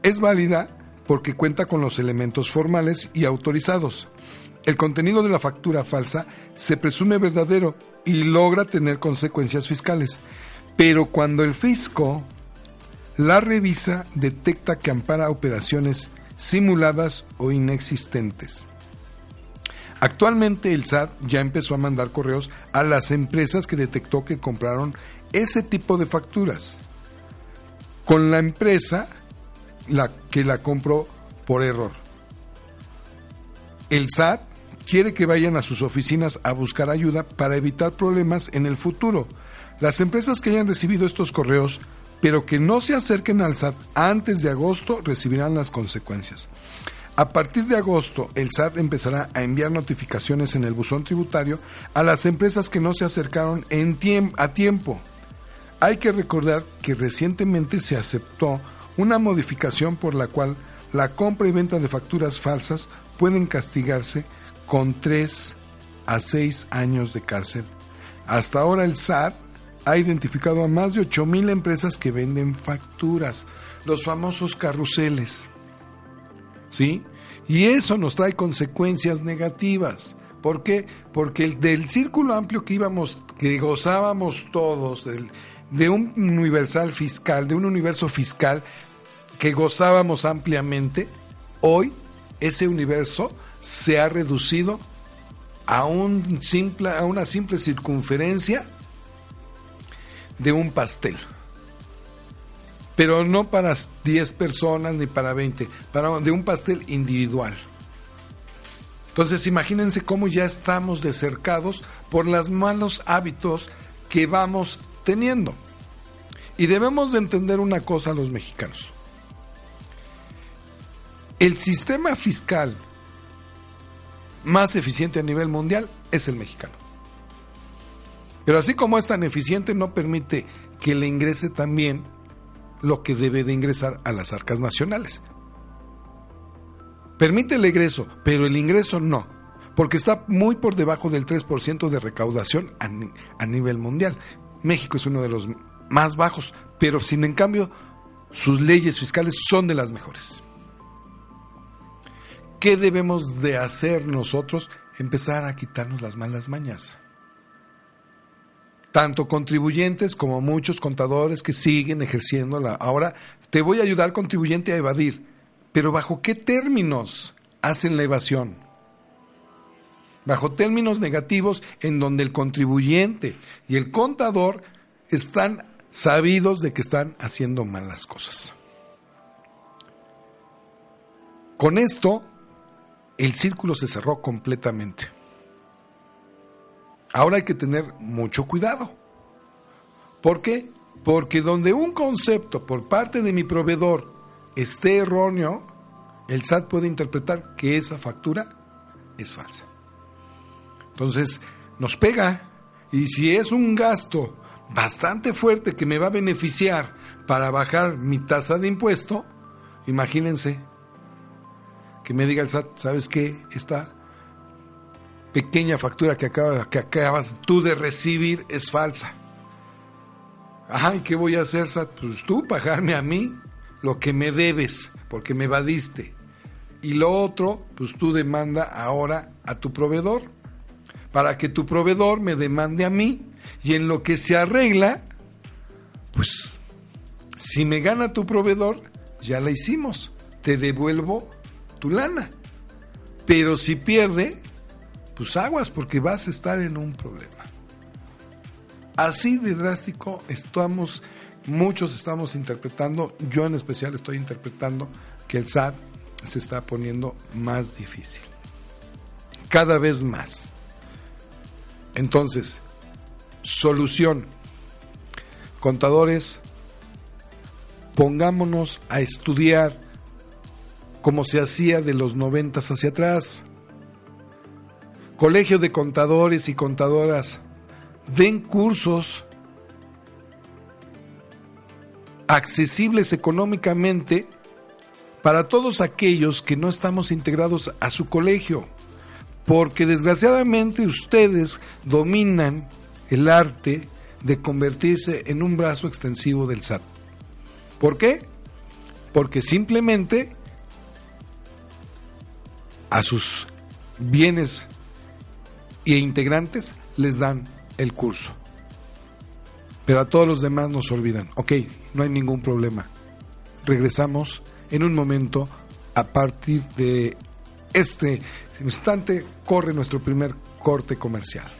Es 0.02 0.20
válida 0.20 0.68
porque 1.06 1.32
cuenta 1.32 1.64
con 1.64 1.80
los 1.80 1.98
elementos 1.98 2.50
formales 2.50 3.08
y 3.14 3.24
autorizados. 3.24 4.08
El 4.64 4.76
contenido 4.76 5.22
de 5.22 5.28
la 5.28 5.38
factura 5.38 5.84
falsa 5.84 6.26
se 6.54 6.76
presume 6.76 7.18
verdadero 7.18 7.76
y 8.04 8.24
logra 8.24 8.64
tener 8.64 8.98
consecuencias 8.98 9.68
fiscales. 9.68 10.18
Pero 10.76 11.06
cuando 11.06 11.44
el 11.44 11.54
fisco 11.54 12.24
la 13.16 13.40
revisa, 13.40 14.06
detecta 14.14 14.78
que 14.78 14.90
ampara 14.90 15.30
operaciones 15.30 16.10
simuladas 16.36 17.24
o 17.38 17.52
inexistentes. 17.52 18.64
Actualmente 20.00 20.72
el 20.72 20.84
SAT 20.84 21.10
ya 21.26 21.40
empezó 21.40 21.74
a 21.74 21.78
mandar 21.78 22.10
correos 22.10 22.50
a 22.72 22.82
las 22.82 23.12
empresas 23.12 23.66
que 23.66 23.76
detectó 23.76 24.24
que 24.24 24.38
compraron 24.38 24.96
ese 25.32 25.62
tipo 25.62 25.96
de 25.96 26.06
facturas 26.06 26.78
con 28.04 28.30
la 28.30 28.38
empresa 28.38 29.08
la 29.88 30.10
que 30.30 30.44
la 30.44 30.58
compró 30.58 31.06
por 31.46 31.62
error. 31.62 31.92
El 33.90 34.08
SAT 34.10 34.42
quiere 34.86 35.14
que 35.14 35.26
vayan 35.26 35.56
a 35.56 35.62
sus 35.62 35.82
oficinas 35.82 36.38
a 36.42 36.52
buscar 36.52 36.90
ayuda 36.90 37.22
para 37.24 37.56
evitar 37.56 37.92
problemas 37.92 38.50
en 38.52 38.66
el 38.66 38.76
futuro. 38.76 39.26
Las 39.80 40.00
empresas 40.00 40.40
que 40.40 40.50
hayan 40.50 40.66
recibido 40.66 41.06
estos 41.06 41.32
correos, 41.32 41.80
pero 42.20 42.46
que 42.46 42.58
no 42.58 42.80
se 42.80 42.94
acerquen 42.94 43.40
al 43.40 43.56
SAT 43.56 43.74
antes 43.94 44.42
de 44.42 44.50
agosto, 44.50 45.00
recibirán 45.04 45.54
las 45.54 45.70
consecuencias. 45.70 46.48
A 47.16 47.28
partir 47.28 47.66
de 47.66 47.76
agosto, 47.76 48.28
el 48.34 48.50
SAT 48.50 48.78
empezará 48.78 49.28
a 49.34 49.42
enviar 49.42 49.70
notificaciones 49.70 50.56
en 50.56 50.64
el 50.64 50.72
buzón 50.72 51.04
tributario 51.04 51.60
a 51.92 52.02
las 52.02 52.26
empresas 52.26 52.68
que 52.68 52.80
no 52.80 52.92
se 52.92 53.04
acercaron 53.04 53.64
en 53.70 53.98
a 54.36 54.48
tiempo. 54.48 55.00
Hay 55.80 55.98
que 55.98 56.12
recordar 56.12 56.64
que 56.82 56.94
recientemente 56.94 57.80
se 57.80 57.96
aceptó 57.96 58.60
una 58.96 59.18
modificación 59.18 59.96
por 59.96 60.14
la 60.14 60.26
cual 60.26 60.56
la 60.92 61.10
compra 61.10 61.48
y 61.48 61.52
venta 61.52 61.78
de 61.78 61.88
facturas 61.88 62.40
falsas 62.40 62.88
pueden 63.18 63.46
castigarse 63.46 64.24
con 64.66 64.94
3 65.00 65.54
a 66.06 66.20
6 66.20 66.66
años 66.70 67.12
de 67.12 67.20
cárcel. 67.20 67.64
Hasta 68.26 68.60
ahora 68.60 68.84
el 68.84 68.96
SAT 68.96 69.34
ha 69.84 69.96
identificado 69.96 70.64
a 70.64 70.68
más 70.68 70.94
de 70.94 71.00
8 71.00 71.26
mil 71.26 71.50
empresas 71.50 71.98
que 71.98 72.10
venden 72.10 72.54
facturas, 72.54 73.46
los 73.84 74.04
famosos 74.04 74.56
carruseles. 74.56 75.44
¿Sí? 76.70 77.02
Y 77.46 77.64
eso 77.64 77.98
nos 77.98 78.16
trae 78.16 78.32
consecuencias 78.32 79.22
negativas. 79.22 80.16
¿Por 80.40 80.62
qué? 80.62 80.86
Porque 81.12 81.44
el, 81.44 81.60
del 81.60 81.88
círculo 81.88 82.34
amplio 82.34 82.64
que 82.64 82.74
íbamos, 82.74 83.18
que 83.38 83.58
gozábamos 83.58 84.46
todos, 84.50 85.06
de 85.70 85.88
un 85.88 86.12
universal 86.16 86.92
fiscal, 86.92 87.48
de 87.48 87.54
un 87.54 87.64
universo 87.64 88.08
fiscal 88.08 88.62
que 89.38 89.52
gozábamos 89.52 90.24
ampliamente, 90.24 91.08
hoy 91.60 91.92
ese 92.40 92.68
universo 92.68 93.32
se 93.64 93.98
ha 93.98 94.10
reducido 94.10 94.78
a, 95.64 95.86
un 95.86 96.42
simple, 96.42 96.90
a 96.90 97.04
una 97.04 97.24
simple 97.24 97.58
circunferencia 97.58 98.66
de 100.38 100.52
un 100.52 100.70
pastel. 100.70 101.16
Pero 102.94 103.24
no 103.24 103.50
para 103.50 103.74
10 104.04 104.32
personas 104.32 104.94
ni 104.94 105.06
para 105.06 105.32
20, 105.32 105.68
para 105.92 106.20
de 106.20 106.30
un 106.30 106.44
pastel 106.44 106.84
individual. 106.88 107.54
Entonces 109.08 109.46
imagínense 109.46 110.02
cómo 110.02 110.28
ya 110.28 110.44
estamos 110.44 111.00
decercados 111.00 111.82
por 112.10 112.26
los 112.26 112.50
malos 112.50 113.02
hábitos 113.06 113.70
que 114.10 114.26
vamos 114.26 114.78
teniendo. 115.04 115.54
Y 116.58 116.66
debemos 116.66 117.12
de 117.12 117.18
entender 117.18 117.60
una 117.60 117.80
cosa 117.80 118.12
los 118.12 118.28
mexicanos. 118.28 118.90
El 121.38 121.58
sistema 121.58 122.14
fiscal 122.14 122.76
más 124.44 124.76
eficiente 124.76 125.20
a 125.20 125.22
nivel 125.22 125.48
mundial 125.48 125.88
es 126.10 126.28
el 126.28 126.36
mexicano. 126.36 126.74
Pero 128.44 128.58
así 128.58 128.74
como 128.74 128.98
es 128.98 129.06
tan 129.06 129.22
eficiente, 129.22 129.74
no 129.74 129.94
permite 129.94 130.46
que 130.80 130.94
le 130.94 131.06
ingrese 131.06 131.48
también 131.48 132.04
lo 132.82 133.02
que 133.02 133.14
debe 133.14 133.44
de 133.44 133.52
ingresar 133.52 134.00
a 134.04 134.12
las 134.12 134.32
arcas 134.32 134.60
nacionales. 134.60 135.22
Permite 137.18 137.54
el 137.54 137.64
ingreso, 137.64 138.06
pero 138.22 138.46
el 138.46 138.56
ingreso 138.56 139.00
no, 139.00 139.26
porque 139.74 139.96
está 139.96 140.24
muy 140.28 140.56
por 140.56 140.74
debajo 140.74 141.08
del 141.08 141.24
3% 141.24 141.88
de 141.88 142.00
recaudación 142.00 142.74
a, 142.80 142.90
a, 143.38 143.46
nivel 143.46 143.78
mundial. 143.78 144.18
México 144.62 144.98
es 144.98 145.06
uno 145.06 145.22
de 145.22 145.28
los 145.28 145.48
más 145.88 146.16
bajos, 146.16 146.52
pero 146.78 147.00
sin 147.00 147.24
en 147.24 147.34
cambio 147.34 147.70
sus 148.32 148.60
leyes 148.60 148.98
fiscales 148.98 149.34
son 149.48 149.66
de 149.66 149.74
las 149.74 149.92
mejores. 149.92 150.43
¿Qué 152.64 152.78
debemos 152.78 153.42
de 153.42 153.58
hacer 153.58 154.06
nosotros? 154.06 154.70
Empezar 154.98 155.44
a 155.44 155.54
quitarnos 155.54 156.00
las 156.00 156.16
malas 156.16 156.48
mañas. 156.48 156.96
Tanto 158.90 159.28
contribuyentes 159.28 160.16
como 160.16 160.40
muchos 160.40 160.80
contadores 160.80 161.42
que 161.42 161.52
siguen 161.52 162.00
ejerciéndola. 162.00 162.72
Ahora, 162.72 163.16
te 163.50 163.60
voy 163.60 163.80
a 163.80 163.82
ayudar 163.82 164.14
contribuyente 164.14 164.72
a 164.72 164.78
evadir, 164.78 165.26
pero 165.72 165.92
¿bajo 165.92 166.22
qué 166.22 166.34
términos 166.34 167.34
hacen 167.60 167.98
la 167.98 168.04
evasión? 168.04 168.56
Bajo 170.24 170.52
términos 170.52 171.00
negativos 171.00 171.62
en 171.80 172.00
donde 172.00 172.22
el 172.22 172.32
contribuyente 172.32 173.36
y 173.68 173.76
el 173.76 173.90
contador 173.90 174.62
están 175.10 175.66
sabidos 175.90 176.62
de 176.62 176.72
que 176.72 176.80
están 176.80 177.14
haciendo 177.18 177.66
malas 177.66 178.06
cosas. 178.06 178.54
Con 181.58 181.76
esto 181.76 182.22
el 183.18 183.34
círculo 183.34 183.74
se 183.74 183.88
cerró 183.88 184.20
completamente. 184.20 185.08
Ahora 187.12 187.36
hay 187.36 187.42
que 187.44 187.54
tener 187.54 187.94
mucho 188.00 188.46
cuidado. 188.46 188.92
¿Por 190.20 190.42
qué? 190.42 190.70
Porque 191.04 191.42
donde 191.42 191.72
un 191.72 191.92
concepto 191.92 192.66
por 192.66 192.88
parte 192.88 193.22
de 193.22 193.32
mi 193.32 193.44
proveedor 193.44 194.12
esté 194.56 194.96
erróneo, 194.96 195.66
el 196.28 196.42
SAT 196.42 196.68
puede 196.68 196.86
interpretar 196.86 197.54
que 197.56 197.76
esa 197.76 197.98
factura 197.98 198.56
es 199.18 199.34
falsa. 199.34 199.64
Entonces, 200.90 201.40
nos 201.78 201.96
pega. 201.96 202.50
Y 202.90 203.08
si 203.08 203.36
es 203.36 203.52
un 203.52 203.74
gasto 203.74 204.36
bastante 204.70 205.34
fuerte 205.34 205.74
que 205.74 205.86
me 205.86 205.98
va 205.98 206.06
a 206.06 206.10
beneficiar 206.10 206.94
para 207.26 207.50
bajar 207.50 207.96
mi 207.96 208.18
tasa 208.18 208.58
de 208.58 208.68
impuesto, 208.68 209.24
imagínense 209.86 210.60
que 212.04 212.14
me 212.14 212.26
diga 212.26 212.42
el 212.42 212.50
SAT, 212.50 212.76
¿sabes 212.76 213.08
qué? 213.08 213.34
Esta 213.50 213.90
pequeña 215.32 215.78
factura 215.78 216.16
que, 216.16 216.26
acaba, 216.26 216.68
que 216.70 216.78
acabas 216.78 217.40
tú 217.44 217.62
de 217.62 217.74
recibir 217.74 218.44
es 218.48 218.70
falsa. 218.70 219.12
Ajá, 220.68 220.94
¿y 220.94 221.00
qué 221.00 221.16
voy 221.16 221.34
a 221.34 221.42
hacer, 221.42 221.66
SAT? 221.66 222.00
Pues 222.00 222.24
tú 222.24 222.46
pagarme 222.46 222.94
a 222.94 223.02
mí 223.02 223.34
lo 223.82 223.98
que 223.98 224.12
me 224.12 224.30
debes, 224.32 224.92
porque 225.08 225.34
me 225.34 225.44
evadiste. 225.44 226.14
Y 226.82 226.94
lo 226.94 227.10
otro, 227.10 227.64
pues 227.74 227.94
tú 227.98 228.12
demanda 228.12 228.62
ahora 228.62 229.32
a 229.44 229.56
tu 229.56 229.72
proveedor, 229.72 230.22
para 231.12 231.38
que 231.38 231.48
tu 231.48 231.64
proveedor 231.64 232.20
me 232.20 232.36
demande 232.36 232.84
a 232.84 232.90
mí. 232.90 233.22
Y 233.62 233.74
en 233.74 233.88
lo 233.88 234.02
que 234.02 234.16
se 234.16 234.36
arregla, 234.36 235.04
pues 236.12 236.58
si 237.38 237.64
me 237.64 237.80
gana 237.80 238.12
tu 238.12 238.26
proveedor, 238.26 238.82
ya 239.20 239.40
la 239.40 239.50
hicimos. 239.50 240.12
Te 240.42 240.56
devuelvo 240.56 241.30
lana. 241.90 242.30
Pero 243.26 243.56
si 243.56 243.76
pierde, 243.76 244.40
pues 245.14 245.36
aguas 245.36 245.70
porque 245.70 246.00
vas 246.00 246.26
a 246.28 246.30
estar 246.30 246.58
en 246.60 246.76
un 246.76 246.92
problema. 246.92 247.30
Así 248.96 249.38
de 249.38 249.54
drástico 249.54 250.22
estamos, 250.28 251.02
muchos 251.46 251.94
estamos 251.94 252.34
interpretando, 252.34 253.16
yo 253.30 253.46
en 253.46 253.54
especial 253.54 253.94
estoy 253.94 254.16
interpretando 254.18 254.88
que 255.26 255.38
el 255.38 255.48
SAT 255.48 255.74
se 256.24 256.38
está 256.38 256.60
poniendo 256.62 257.16
más 257.34 257.76
difícil. 257.76 258.22
Cada 259.48 259.78
vez 259.78 260.02
más. 260.02 260.46
Entonces, 261.94 262.60
solución. 263.42 264.26
Contadores, 265.60 266.38
pongámonos 267.94 268.80
a 268.88 269.00
estudiar 269.00 269.78
como 271.04 271.26
se 271.26 271.38
hacía 271.38 271.82
de 271.82 271.92
los 271.92 272.16
noventas 272.16 272.70
hacia 272.70 272.88
atrás. 272.88 273.42
Colegio 275.18 275.58
de 275.58 275.70
contadores 275.70 276.48
y 276.48 276.54
contadoras, 276.54 277.40
den 278.16 278.40
cursos 278.40 279.26
accesibles 282.26 283.12
económicamente 283.12 284.26
para 285.22 285.46
todos 285.46 285.82
aquellos 285.82 286.40
que 286.40 286.56
no 286.56 286.70
estamos 286.70 287.12
integrados 287.12 287.74
a 287.80 287.90
su 287.90 288.06
colegio, 288.06 288.64
porque 289.44 289.84
desgraciadamente 289.84 290.86
ustedes 290.86 291.60
dominan 291.84 292.66
el 293.10 293.28
arte 293.28 293.90
de 294.22 294.40
convertirse 294.40 295.24
en 295.26 295.42
un 295.42 295.58
brazo 295.58 295.86
extensivo 295.86 296.46
del 296.46 296.62
SAT. 296.62 296.80
¿Por 297.78 297.98
qué? 297.98 298.26
Porque 299.12 299.42
simplemente 299.42 300.34
a 302.94 303.02
sus 303.02 303.44
bienes 303.98 304.68
e 305.84 305.98
integrantes 305.98 306.76
les 306.96 307.18
dan 307.18 307.42
el 307.76 307.92
curso. 307.92 308.32
Pero 309.84 310.00
a 310.00 310.04
todos 310.04 310.28
los 310.28 310.40
demás 310.40 310.70
nos 310.70 310.92
olvidan. 310.92 311.28
Ok, 311.34 311.52
no 311.92 312.04
hay 312.04 312.08
ningún 312.08 312.40
problema. 312.40 312.88
Regresamos 313.64 314.44
en 314.70 314.84
un 314.84 314.94
momento 314.94 315.48
a 315.96 316.06
partir 316.06 316.62
de 316.76 317.16
este 317.72 318.22
instante. 318.60 319.26
Corre 319.44 319.74
nuestro 319.74 319.98
primer 319.98 320.36
corte 320.60 320.94
comercial. 320.94 321.50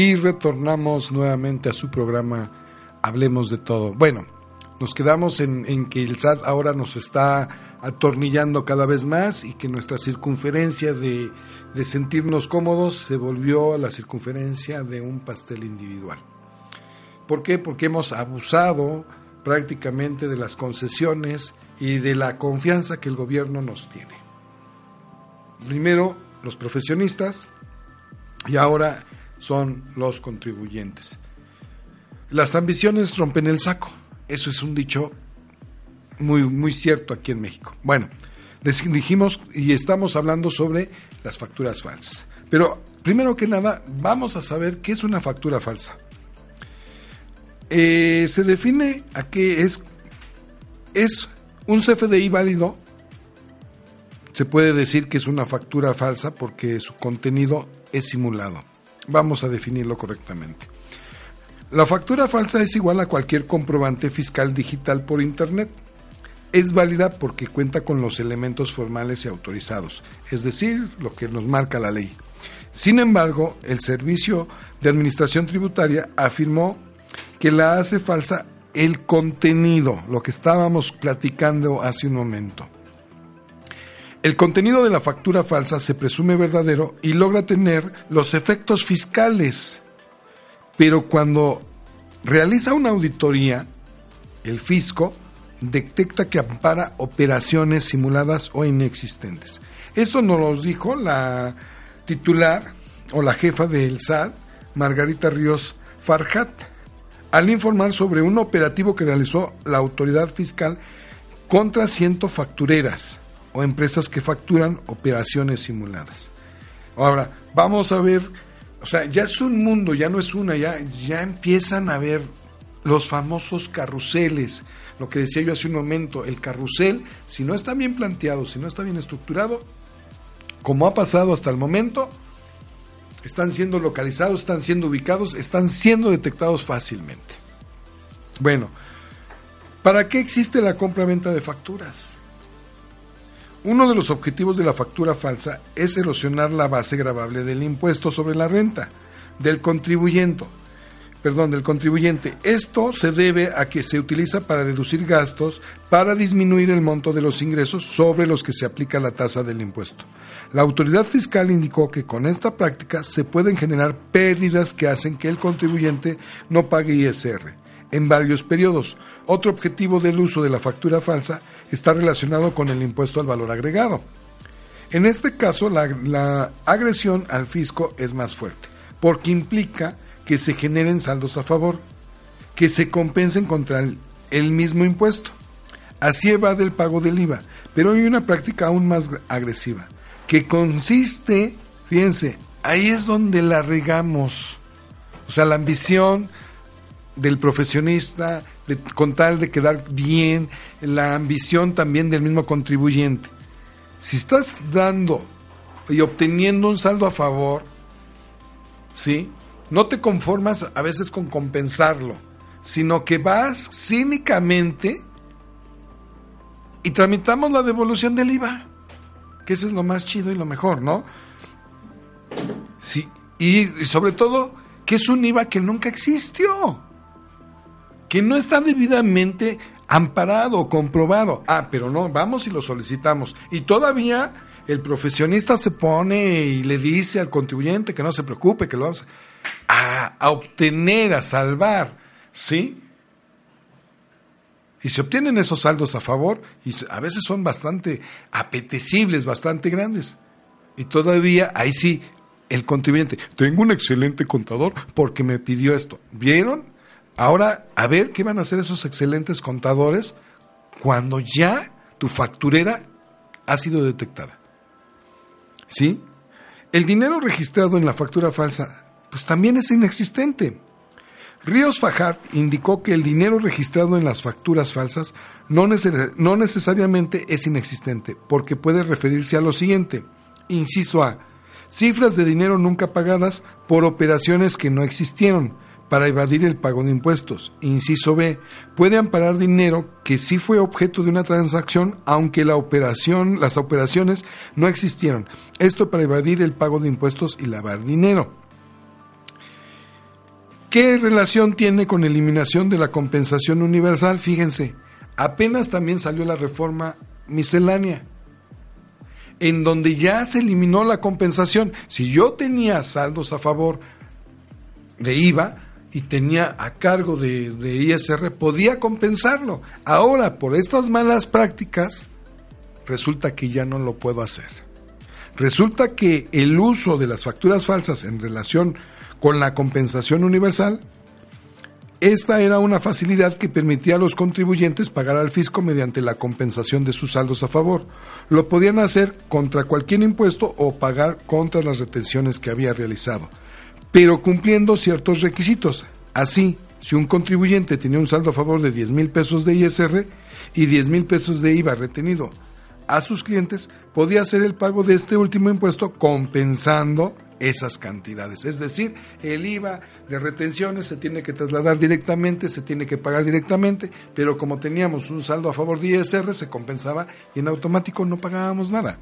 Y 0.00 0.14
retornamos 0.14 1.12
nuevamente 1.12 1.68
a 1.68 1.74
su 1.74 1.90
programa 1.90 2.50
Hablemos 3.02 3.50
de 3.50 3.58
todo. 3.58 3.92
Bueno, 3.92 4.24
nos 4.80 4.94
quedamos 4.94 5.40
en, 5.40 5.90
que 5.90 6.02
el 6.02 6.18
SAT 6.18 6.42
ahora 6.44 6.72
nos 6.72 6.96
está 6.96 7.76
atornillando 7.82 8.64
cada 8.64 8.86
vez 8.86 9.04
más 9.04 9.44
y 9.44 9.52
que 9.52 9.68
nuestra 9.68 9.98
circunferencia 9.98 10.94
de, 10.94 11.30
de 11.74 11.84
sentirnos 11.84 12.48
cómodos 12.48 12.96
se 12.96 13.18
volvió 13.18 13.74
a 13.74 13.78
la 13.78 13.90
circunferencia 13.90 14.84
de 14.84 15.02
un 15.02 15.20
pastel 15.20 15.64
individual. 15.64 16.18
¿Por 17.26 17.42
qué? 17.42 17.58
Porque 17.58 17.84
hemos 17.84 18.14
abusado 18.14 19.04
prácticamente 19.44 20.28
de 20.28 20.36
las 20.38 20.56
concesiones 20.56 21.54
y 21.78 21.98
de 21.98 22.14
la 22.14 22.38
confianza 22.38 23.00
que 23.00 23.10
el 23.10 23.16
gobierno 23.16 23.60
nos 23.60 23.90
tiene. 23.90 24.14
Primero 25.68 26.16
los 26.42 26.56
profesionistas 26.56 27.50
y 28.46 28.56
ahora 28.56 29.04
son 29.40 29.90
los 29.96 30.20
contribuyentes. 30.20 31.18
Las 32.30 32.54
ambiciones 32.54 33.16
rompen 33.16 33.48
el 33.48 33.58
saco. 33.58 33.90
Eso 34.28 34.50
es 34.50 34.62
un 34.62 34.74
dicho 34.74 35.10
muy, 36.20 36.44
muy 36.44 36.72
cierto 36.72 37.14
aquí 37.14 37.32
en 37.32 37.40
México. 37.40 37.74
Bueno, 37.82 38.08
dijimos 38.62 39.40
y 39.52 39.72
estamos 39.72 40.14
hablando 40.14 40.50
sobre 40.50 40.90
las 41.24 41.38
facturas 41.38 41.82
falsas. 41.82 42.28
Pero 42.48 42.82
primero 43.02 43.34
que 43.34 43.48
nada, 43.48 43.82
vamos 43.88 44.36
a 44.36 44.42
saber 44.42 44.78
qué 44.78 44.92
es 44.92 45.02
una 45.02 45.20
factura 45.20 45.58
falsa. 45.58 45.96
Eh, 47.70 48.26
se 48.28 48.44
define 48.44 49.04
a 49.14 49.22
qué 49.22 49.62
es, 49.62 49.82
es 50.92 51.28
un 51.66 51.80
CFDI 51.80 52.28
válido. 52.28 52.76
Se 54.32 54.44
puede 54.44 54.72
decir 54.72 55.08
que 55.08 55.16
es 55.16 55.26
una 55.26 55.46
factura 55.46 55.94
falsa 55.94 56.34
porque 56.34 56.78
su 56.78 56.94
contenido 56.94 57.68
es 57.92 58.08
simulado. 58.08 58.69
Vamos 59.10 59.44
a 59.44 59.48
definirlo 59.48 59.96
correctamente. 59.98 60.66
La 61.70 61.86
factura 61.86 62.26
falsa 62.26 62.60
es 62.62 62.74
igual 62.74 63.00
a 63.00 63.06
cualquier 63.06 63.46
comprobante 63.46 64.10
fiscal 64.10 64.52
digital 64.54 65.04
por 65.04 65.22
Internet. 65.22 65.68
Es 66.52 66.72
válida 66.72 67.10
porque 67.10 67.46
cuenta 67.46 67.82
con 67.82 68.00
los 68.00 68.18
elementos 68.18 68.72
formales 68.72 69.24
y 69.24 69.28
autorizados, 69.28 70.02
es 70.32 70.42
decir, 70.42 70.88
lo 70.98 71.12
que 71.12 71.28
nos 71.28 71.46
marca 71.46 71.78
la 71.78 71.92
ley. 71.92 72.12
Sin 72.72 72.98
embargo, 72.98 73.56
el 73.62 73.80
Servicio 73.80 74.48
de 74.80 74.90
Administración 74.90 75.46
Tributaria 75.46 76.08
afirmó 76.16 76.76
que 77.38 77.52
la 77.52 77.74
hace 77.74 78.00
falsa 78.00 78.46
el 78.74 79.00
contenido, 79.00 80.02
lo 80.08 80.22
que 80.22 80.30
estábamos 80.30 80.92
platicando 80.92 81.82
hace 81.82 82.06
un 82.06 82.14
momento. 82.14 82.68
El 84.22 84.36
contenido 84.36 84.84
de 84.84 84.90
la 84.90 85.00
factura 85.00 85.44
falsa 85.44 85.80
se 85.80 85.94
presume 85.94 86.36
verdadero 86.36 86.94
y 87.00 87.14
logra 87.14 87.46
tener 87.46 87.90
los 88.10 88.34
efectos 88.34 88.84
fiscales. 88.84 89.80
Pero 90.76 91.08
cuando 91.08 91.62
realiza 92.22 92.74
una 92.74 92.90
auditoría, 92.90 93.66
el 94.44 94.60
fisco 94.60 95.14
detecta 95.62 96.28
que 96.28 96.38
ampara 96.38 96.92
operaciones 96.98 97.84
simuladas 97.84 98.50
o 98.52 98.66
inexistentes. 98.66 99.58
Esto 99.94 100.20
nos 100.20 100.38
lo 100.38 100.54
dijo 100.60 100.96
la 100.96 101.56
titular 102.04 102.72
o 103.12 103.22
la 103.22 103.32
jefa 103.32 103.66
del 103.66 104.00
SAT, 104.00 104.34
Margarita 104.74 105.30
Ríos 105.30 105.74
Farhat, 105.98 106.50
al 107.30 107.48
informar 107.48 107.94
sobre 107.94 108.20
un 108.20 108.36
operativo 108.36 108.94
que 108.94 109.06
realizó 109.06 109.54
la 109.64 109.78
autoridad 109.78 110.28
fiscal 110.34 110.76
contra 111.48 111.88
ciento 111.88 112.28
factureras 112.28 113.19
o 113.52 113.62
empresas 113.62 114.08
que 114.08 114.20
facturan 114.20 114.80
operaciones 114.86 115.60
simuladas. 115.60 116.28
Ahora, 116.96 117.30
vamos 117.54 117.92
a 117.92 118.00
ver, 118.00 118.22
o 118.82 118.86
sea, 118.86 119.04
ya 119.06 119.24
es 119.24 119.40
un 119.40 119.62
mundo, 119.64 119.94
ya 119.94 120.08
no 120.08 120.18
es 120.18 120.34
una, 120.34 120.56
ya, 120.56 120.80
ya 120.80 121.22
empiezan 121.22 121.88
a 121.90 121.98
ver 121.98 122.22
los 122.84 123.08
famosos 123.08 123.68
carruseles, 123.68 124.62
lo 124.98 125.08
que 125.08 125.20
decía 125.20 125.42
yo 125.42 125.52
hace 125.52 125.66
un 125.68 125.74
momento, 125.74 126.24
el 126.24 126.40
carrusel, 126.40 127.04
si 127.26 127.44
no 127.44 127.54
está 127.54 127.74
bien 127.74 127.96
planteado, 127.96 128.46
si 128.46 128.58
no 128.58 128.68
está 128.68 128.82
bien 128.82 128.96
estructurado, 128.96 129.60
como 130.62 130.86
ha 130.86 130.94
pasado 130.94 131.32
hasta 131.32 131.50
el 131.50 131.56
momento, 131.56 132.10
están 133.24 133.52
siendo 133.52 133.78
localizados, 133.78 134.40
están 134.40 134.62
siendo 134.62 134.88
ubicados, 134.88 135.34
están 135.34 135.68
siendo 135.68 136.10
detectados 136.10 136.64
fácilmente. 136.64 137.34
Bueno, 138.40 138.68
¿para 139.82 140.08
qué 140.08 140.20
existe 140.20 140.62
la 140.62 140.76
compra-venta 140.76 141.32
de 141.32 141.40
facturas? 141.40 142.10
Uno 143.62 143.86
de 143.86 143.94
los 143.94 144.08
objetivos 144.08 144.56
de 144.56 144.64
la 144.64 144.72
factura 144.72 145.14
falsa 145.14 145.60
es 145.76 145.94
erosionar 145.98 146.50
la 146.50 146.66
base 146.66 146.96
grabable 146.96 147.44
del 147.44 147.62
impuesto 147.62 148.10
sobre 148.10 148.34
la 148.34 148.48
renta 148.48 148.88
del 149.38 149.60
contribuyente. 149.60 150.44
Perdón, 151.22 151.50
del 151.50 151.62
contribuyente. 151.62 152.38
Esto 152.42 152.94
se 152.94 153.12
debe 153.12 153.52
a 153.54 153.68
que 153.68 153.82
se 153.82 153.98
utiliza 153.98 154.40
para 154.40 154.64
deducir 154.64 155.04
gastos 155.04 155.60
para 155.90 156.14
disminuir 156.14 156.70
el 156.70 156.80
monto 156.80 157.12
de 157.12 157.20
los 157.20 157.42
ingresos 157.42 157.84
sobre 157.84 158.26
los 158.26 158.42
que 158.42 158.54
se 158.54 158.64
aplica 158.64 158.98
la 158.98 159.10
tasa 159.10 159.42
del 159.42 159.60
impuesto. 159.60 160.06
La 160.54 160.62
autoridad 160.62 161.04
fiscal 161.04 161.50
indicó 161.50 161.90
que 161.90 162.04
con 162.04 162.24
esta 162.24 162.56
práctica 162.56 163.04
se 163.04 163.24
pueden 163.24 163.58
generar 163.58 163.94
pérdidas 163.94 164.72
que 164.72 164.88
hacen 164.88 165.18
que 165.18 165.28
el 165.28 165.36
contribuyente 165.36 166.16
no 166.48 166.70
pague 166.70 166.94
ISR 166.94 167.59
en 167.90 168.08
varios 168.08 168.42
periodos. 168.42 168.96
Otro 169.26 169.50
objetivo 169.50 170.00
del 170.00 170.20
uso 170.20 170.42
de 170.42 170.50
la 170.50 170.58
factura 170.58 171.00
falsa 171.00 171.40
está 171.70 171.92
relacionado 171.92 172.54
con 172.54 172.68
el 172.68 172.82
impuesto 172.82 173.20
al 173.20 173.26
valor 173.26 173.50
agregado. 173.50 174.00
En 174.90 175.06
este 175.06 175.36
caso, 175.36 175.70
la, 175.70 176.50
agresión 176.64 177.24
al 177.28 177.46
fisco 177.46 177.94
es 177.96 178.12
más 178.12 178.34
fuerte, 178.34 178.68
porque 178.98 179.30
implica 179.30 179.96
que 180.24 180.36
se 180.36 180.54
generen 180.54 181.00
saldos 181.00 181.36
a 181.36 181.42
favor, 181.42 181.78
que 182.56 182.68
se 182.68 182.90
compensen 182.90 183.44
contra 183.44 183.78
el, 183.78 183.98
el 184.30 184.50
mismo 184.50 184.84
impuesto. 184.84 185.30
Así 186.00 186.30
evade 186.30 186.64
el 186.64 186.72
pago 186.72 187.00
del 187.00 187.18
IVA, 187.18 187.42
pero 187.74 187.92
hay 187.92 188.00
una 188.00 188.22
práctica 188.22 188.66
aún 188.66 188.88
más 188.88 189.10
agresiva, 189.28 189.86
que 190.26 190.48
consiste, 190.48 191.54
fíjense, 191.88 192.36
ahí 192.62 192.88
es 192.88 193.06
donde 193.06 193.42
la 193.42 193.62
regamos. 193.62 194.56
O 195.28 195.32
sea, 195.32 195.44
la 195.44 195.54
ambición 195.54 196.28
del 197.16 197.38
profesionista, 197.38 198.42
con 198.94 199.14
tal 199.14 199.38
de 199.38 199.50
quedar 199.50 199.84
bien, 199.90 200.48
la 200.80 201.14
ambición 201.14 201.74
también 201.74 202.10
del 202.10 202.22
mismo 202.22 202.46
contribuyente. 202.46 203.28
Si 204.00 204.16
estás 204.16 204.58
dando 204.72 205.22
y 205.88 206.00
obteniendo 206.00 206.68
un 206.68 206.78
saldo 206.78 207.06
a 207.06 207.10
favor, 207.10 207.62
¿sí? 208.94 209.30
No 209.70 209.86
te 209.86 210.00
conformas 210.00 210.66
a 210.74 210.82
veces 210.82 211.10
con 211.10 211.26
compensarlo, 211.26 212.16
sino 212.62 213.04
que 213.04 213.18
vas 213.18 213.70
cínicamente 213.72 215.02
y 216.82 216.90
tramitamos 216.90 217.50
la 217.50 217.62
devolución 217.62 218.14
del 218.14 218.30
IVA, 218.30 218.66
que 219.46 219.54
eso 219.54 219.66
es 219.66 219.72
lo 219.72 219.82
más 219.82 220.06
chido 220.06 220.32
y 220.32 220.34
lo 220.34 220.46
mejor, 220.46 220.80
¿no? 220.80 221.04
Sí, 222.80 223.06
y 223.38 223.66
sobre 223.84 224.12
todo 224.12 224.54
que 224.86 224.94
es 224.96 225.08
un 225.08 225.24
IVA 225.24 225.44
que 225.46 225.60
nunca 225.60 225.88
existió 225.88 226.89
que 228.10 228.20
no 228.20 228.36
está 228.36 228.60
debidamente 228.60 229.58
amparado, 229.86 230.68
comprobado. 230.68 231.44
Ah, 231.46 231.68
pero 231.70 231.88
no, 231.88 232.08
vamos 232.10 232.46
y 232.48 232.50
lo 232.50 232.60
solicitamos. 232.60 233.36
Y 233.52 233.62
todavía 233.62 234.34
el 234.66 234.80
profesionista 234.80 235.56
se 235.56 235.70
pone 235.70 236.42
y 236.42 236.64
le 236.64 236.76
dice 236.76 237.20
al 237.20 237.30
contribuyente 237.30 237.94
que 237.94 238.02
no 238.02 238.12
se 238.12 238.24
preocupe, 238.24 238.68
que 238.68 238.76
lo 238.76 238.82
vamos 238.82 239.06
a, 239.68 240.16
obtener, 240.28 241.14
a 241.14 241.22
salvar, 241.22 241.96
¿sí? 242.32 242.82
Y 244.82 244.88
se 244.88 245.02
obtienen 245.02 245.38
esos 245.38 245.60
saldos 245.60 245.94
a 245.94 246.00
favor 246.00 246.42
y 246.64 246.74
a 246.90 246.98
veces 246.98 247.22
son 247.24 247.44
bastante 247.44 248.00
apetecibles, 248.32 249.24
bastante 249.24 249.70
grandes. 249.70 250.18
Y 250.76 250.86
todavía, 250.86 251.52
ahí 251.54 251.72
sí, 251.72 252.02
el 252.48 252.64
contribuyente, 252.64 253.18
tengo 253.36 253.62
un 253.62 253.70
excelente 253.70 254.26
contador 254.26 254.74
porque 254.94 255.22
me 255.22 255.38
pidió 255.38 255.76
esto. 255.76 256.00
¿Vieron? 256.10 256.79
Ahora, 257.20 257.66
a 257.76 257.86
ver 257.86 258.12
qué 258.12 258.22
van 258.22 258.38
a 258.38 258.40
hacer 258.40 258.60
esos 258.60 258.86
excelentes 258.86 259.42
contadores 259.42 260.14
cuando 260.82 261.20
ya 261.20 261.70
tu 261.98 262.08
facturera 262.08 262.84
ha 263.44 263.58
sido 263.58 263.84
detectada. 263.84 264.38
¿Sí? 265.66 266.02
El 266.72 266.86
dinero 266.86 267.20
registrado 267.20 267.76
en 267.76 267.84
la 267.84 267.92
factura 267.92 268.32
falsa, 268.32 268.86
pues 269.10 269.26
también 269.26 269.58
es 269.58 269.70
inexistente. 269.70 270.58
Ríos 271.44 271.78
Fajat 271.78 272.18
indicó 272.32 272.82
que 272.82 272.94
el 272.94 273.02
dinero 273.02 273.38
registrado 273.38 273.98
en 273.98 274.04
las 274.06 274.22
facturas 274.22 274.72
falsas 274.72 275.12
no, 275.50 275.68
no 276.16 276.36
necesariamente 276.36 277.26
es 277.28 277.46
inexistente, 277.46 278.16
porque 278.30 278.56
puede 278.56 278.82
referirse 278.82 279.36
a 279.36 279.42
lo 279.42 279.52
siguiente. 279.52 280.04
Inciso 280.48 281.02
A. 281.02 281.18
Cifras 281.68 282.16
de 282.16 282.24
dinero 282.24 282.56
nunca 282.56 282.94
pagadas 282.94 283.42
por 283.68 283.84
operaciones 283.84 284.56
que 284.56 284.70
no 284.70 284.82
existieron 284.84 285.52
para 285.90 286.06
evadir 286.06 286.44
el 286.44 286.56
pago 286.56 286.84
de 286.84 286.92
impuestos. 286.92 287.52
Inciso 287.60 288.14
B, 288.14 288.38
puede 288.76 288.96
amparar 288.96 289.36
dinero 289.36 289.90
que 290.04 290.18
sí 290.18 290.38
fue 290.38 290.60
objeto 290.60 291.02
de 291.02 291.10
una 291.10 291.24
transacción 291.24 291.96
aunque 292.06 292.44
la 292.44 292.54
operación, 292.54 293.40
las 293.40 293.56
operaciones 293.56 294.24
no 294.54 294.68
existieron. 294.68 295.28
Esto 295.58 295.90
para 295.90 296.04
evadir 296.04 296.42
el 296.42 296.52
pago 296.52 296.78
de 296.78 296.88
impuestos 296.88 297.36
y 297.40 297.46
lavar 297.46 297.84
dinero. 297.84 298.32
¿Qué 300.70 300.96
relación 300.96 301.54
tiene 301.54 301.88
con 301.88 302.04
eliminación 302.04 302.68
de 302.68 302.78
la 302.78 302.92
compensación 302.92 303.60
universal? 303.60 304.20
Fíjense, 304.20 304.76
apenas 305.16 305.70
también 305.70 305.98
salió 305.98 306.24
la 306.24 306.36
reforma 306.36 306.94
miscelánea, 307.26 308.04
en 309.40 309.64
donde 309.64 309.96
ya 309.96 310.24
se 310.24 310.38
eliminó 310.38 310.84
la 310.84 311.00
compensación. 311.00 311.72
Si 311.88 312.12
yo 312.12 312.34
tenía 312.34 312.84
saldos 312.84 313.32
a 313.32 313.40
favor 313.40 313.80
de 315.00 315.16
IVA 315.16 315.69
y 315.92 316.02
tenía 316.02 316.56
a 316.58 316.74
cargo 316.74 317.16
de, 317.16 317.52
ISR, 317.62 318.32
podía 318.32 318.78
compensarlo. 318.78 319.62
Ahora, 319.84 320.38
por 320.38 320.54
estas 320.54 320.88
malas 320.88 321.26
prácticas, 321.26 322.06
resulta 322.86 323.34
que 323.34 323.50
ya 323.50 323.64
no 323.64 323.78
lo 323.78 323.98
puedo 323.98 324.22
hacer. 324.22 324.48
Resulta 325.36 325.94
que 325.94 326.28
el 326.32 326.58
uso 326.58 326.96
de 326.96 327.06
las 327.06 327.24
facturas 327.24 327.66
falsas 327.66 328.04
en 328.04 328.20
relación 328.20 328.76
con 329.20 329.40
la 329.40 329.54
compensación 329.54 330.24
universal, 330.24 330.80
esta 332.00 332.40
era 332.40 332.58
una 332.58 332.80
facilidad 332.80 333.36
que 333.36 333.50
permitía 333.50 333.96
a 333.96 333.98
los 333.98 334.14
contribuyentes 334.14 334.88
pagar 334.88 335.18
al 335.18 335.30
fisco 335.30 335.60
mediante 335.60 336.00
la 336.00 336.14
compensación 336.14 336.82
de 336.82 336.94
sus 336.94 337.12
saldos 337.12 337.42
a 337.42 337.48
favor. 337.48 337.86
Lo 338.30 338.48
podían 338.48 338.78
hacer 338.78 339.14
contra 339.28 339.64
cualquier 339.64 340.02
impuesto 340.02 340.54
o 340.56 340.78
pagar 340.78 341.18
contra 341.26 341.62
las 341.62 341.78
retenciones 341.78 342.38
que 342.38 342.48
había 342.48 342.72
realizado, 342.72 343.28
pero 343.90 344.22
cumpliendo 344.22 344.76
ciertos 344.76 345.20
requisitos. 345.20 345.86
Así, 346.14 346.56
si 346.80 346.94
un 346.94 347.06
contribuyente 347.06 347.76
tenía 347.76 347.98
un 347.98 348.06
saldo 348.06 348.30
a 348.30 348.34
favor 348.34 348.62
de 348.62 348.70
10 348.70 348.90
mil 348.90 349.10
pesos 349.10 349.44
de 349.44 349.54
ISR 349.54 350.06
y 350.54 350.66
10 350.66 350.88
mil 350.88 351.04
pesos 351.04 351.42
de 351.42 351.54
IVA 351.54 351.74
retenido 351.74 352.30
a 352.86 353.00
sus 353.00 353.22
clientes, 353.22 353.70
podía 353.94 354.22
hacer 354.22 354.42
el 354.42 354.54
pago 354.54 354.82
de 354.82 354.94
este 354.94 355.16
último 355.16 355.50
impuesto 355.50 355.92
compensando 355.92 357.14
esas 357.38 357.78
cantidades. 357.78 358.44
Es 358.44 358.58
decir, 358.58 358.94
el 359.22 359.46
IVA 359.46 359.80
de 360.08 360.18
retenciones 360.18 360.86
se 360.86 360.96
tiene 360.96 361.22
que 361.22 361.32
trasladar 361.32 361.78
directamente, 361.78 362.48
se 362.48 362.62
tiene 362.62 362.86
que 362.86 362.98
pagar 362.98 363.24
directamente, 363.24 363.90
pero 364.14 364.36
como 364.36 364.60
teníamos 364.60 365.10
un 365.10 365.22
saldo 365.22 365.48
a 365.48 365.54
favor 365.54 365.80
de 365.80 365.88
ISR, 365.88 366.34
se 366.34 366.48
compensaba 366.48 367.06
y 367.34 367.40
en 367.40 367.48
automático 367.48 368.04
no 368.04 368.18
pagábamos 368.18 368.70
nada. 368.70 368.98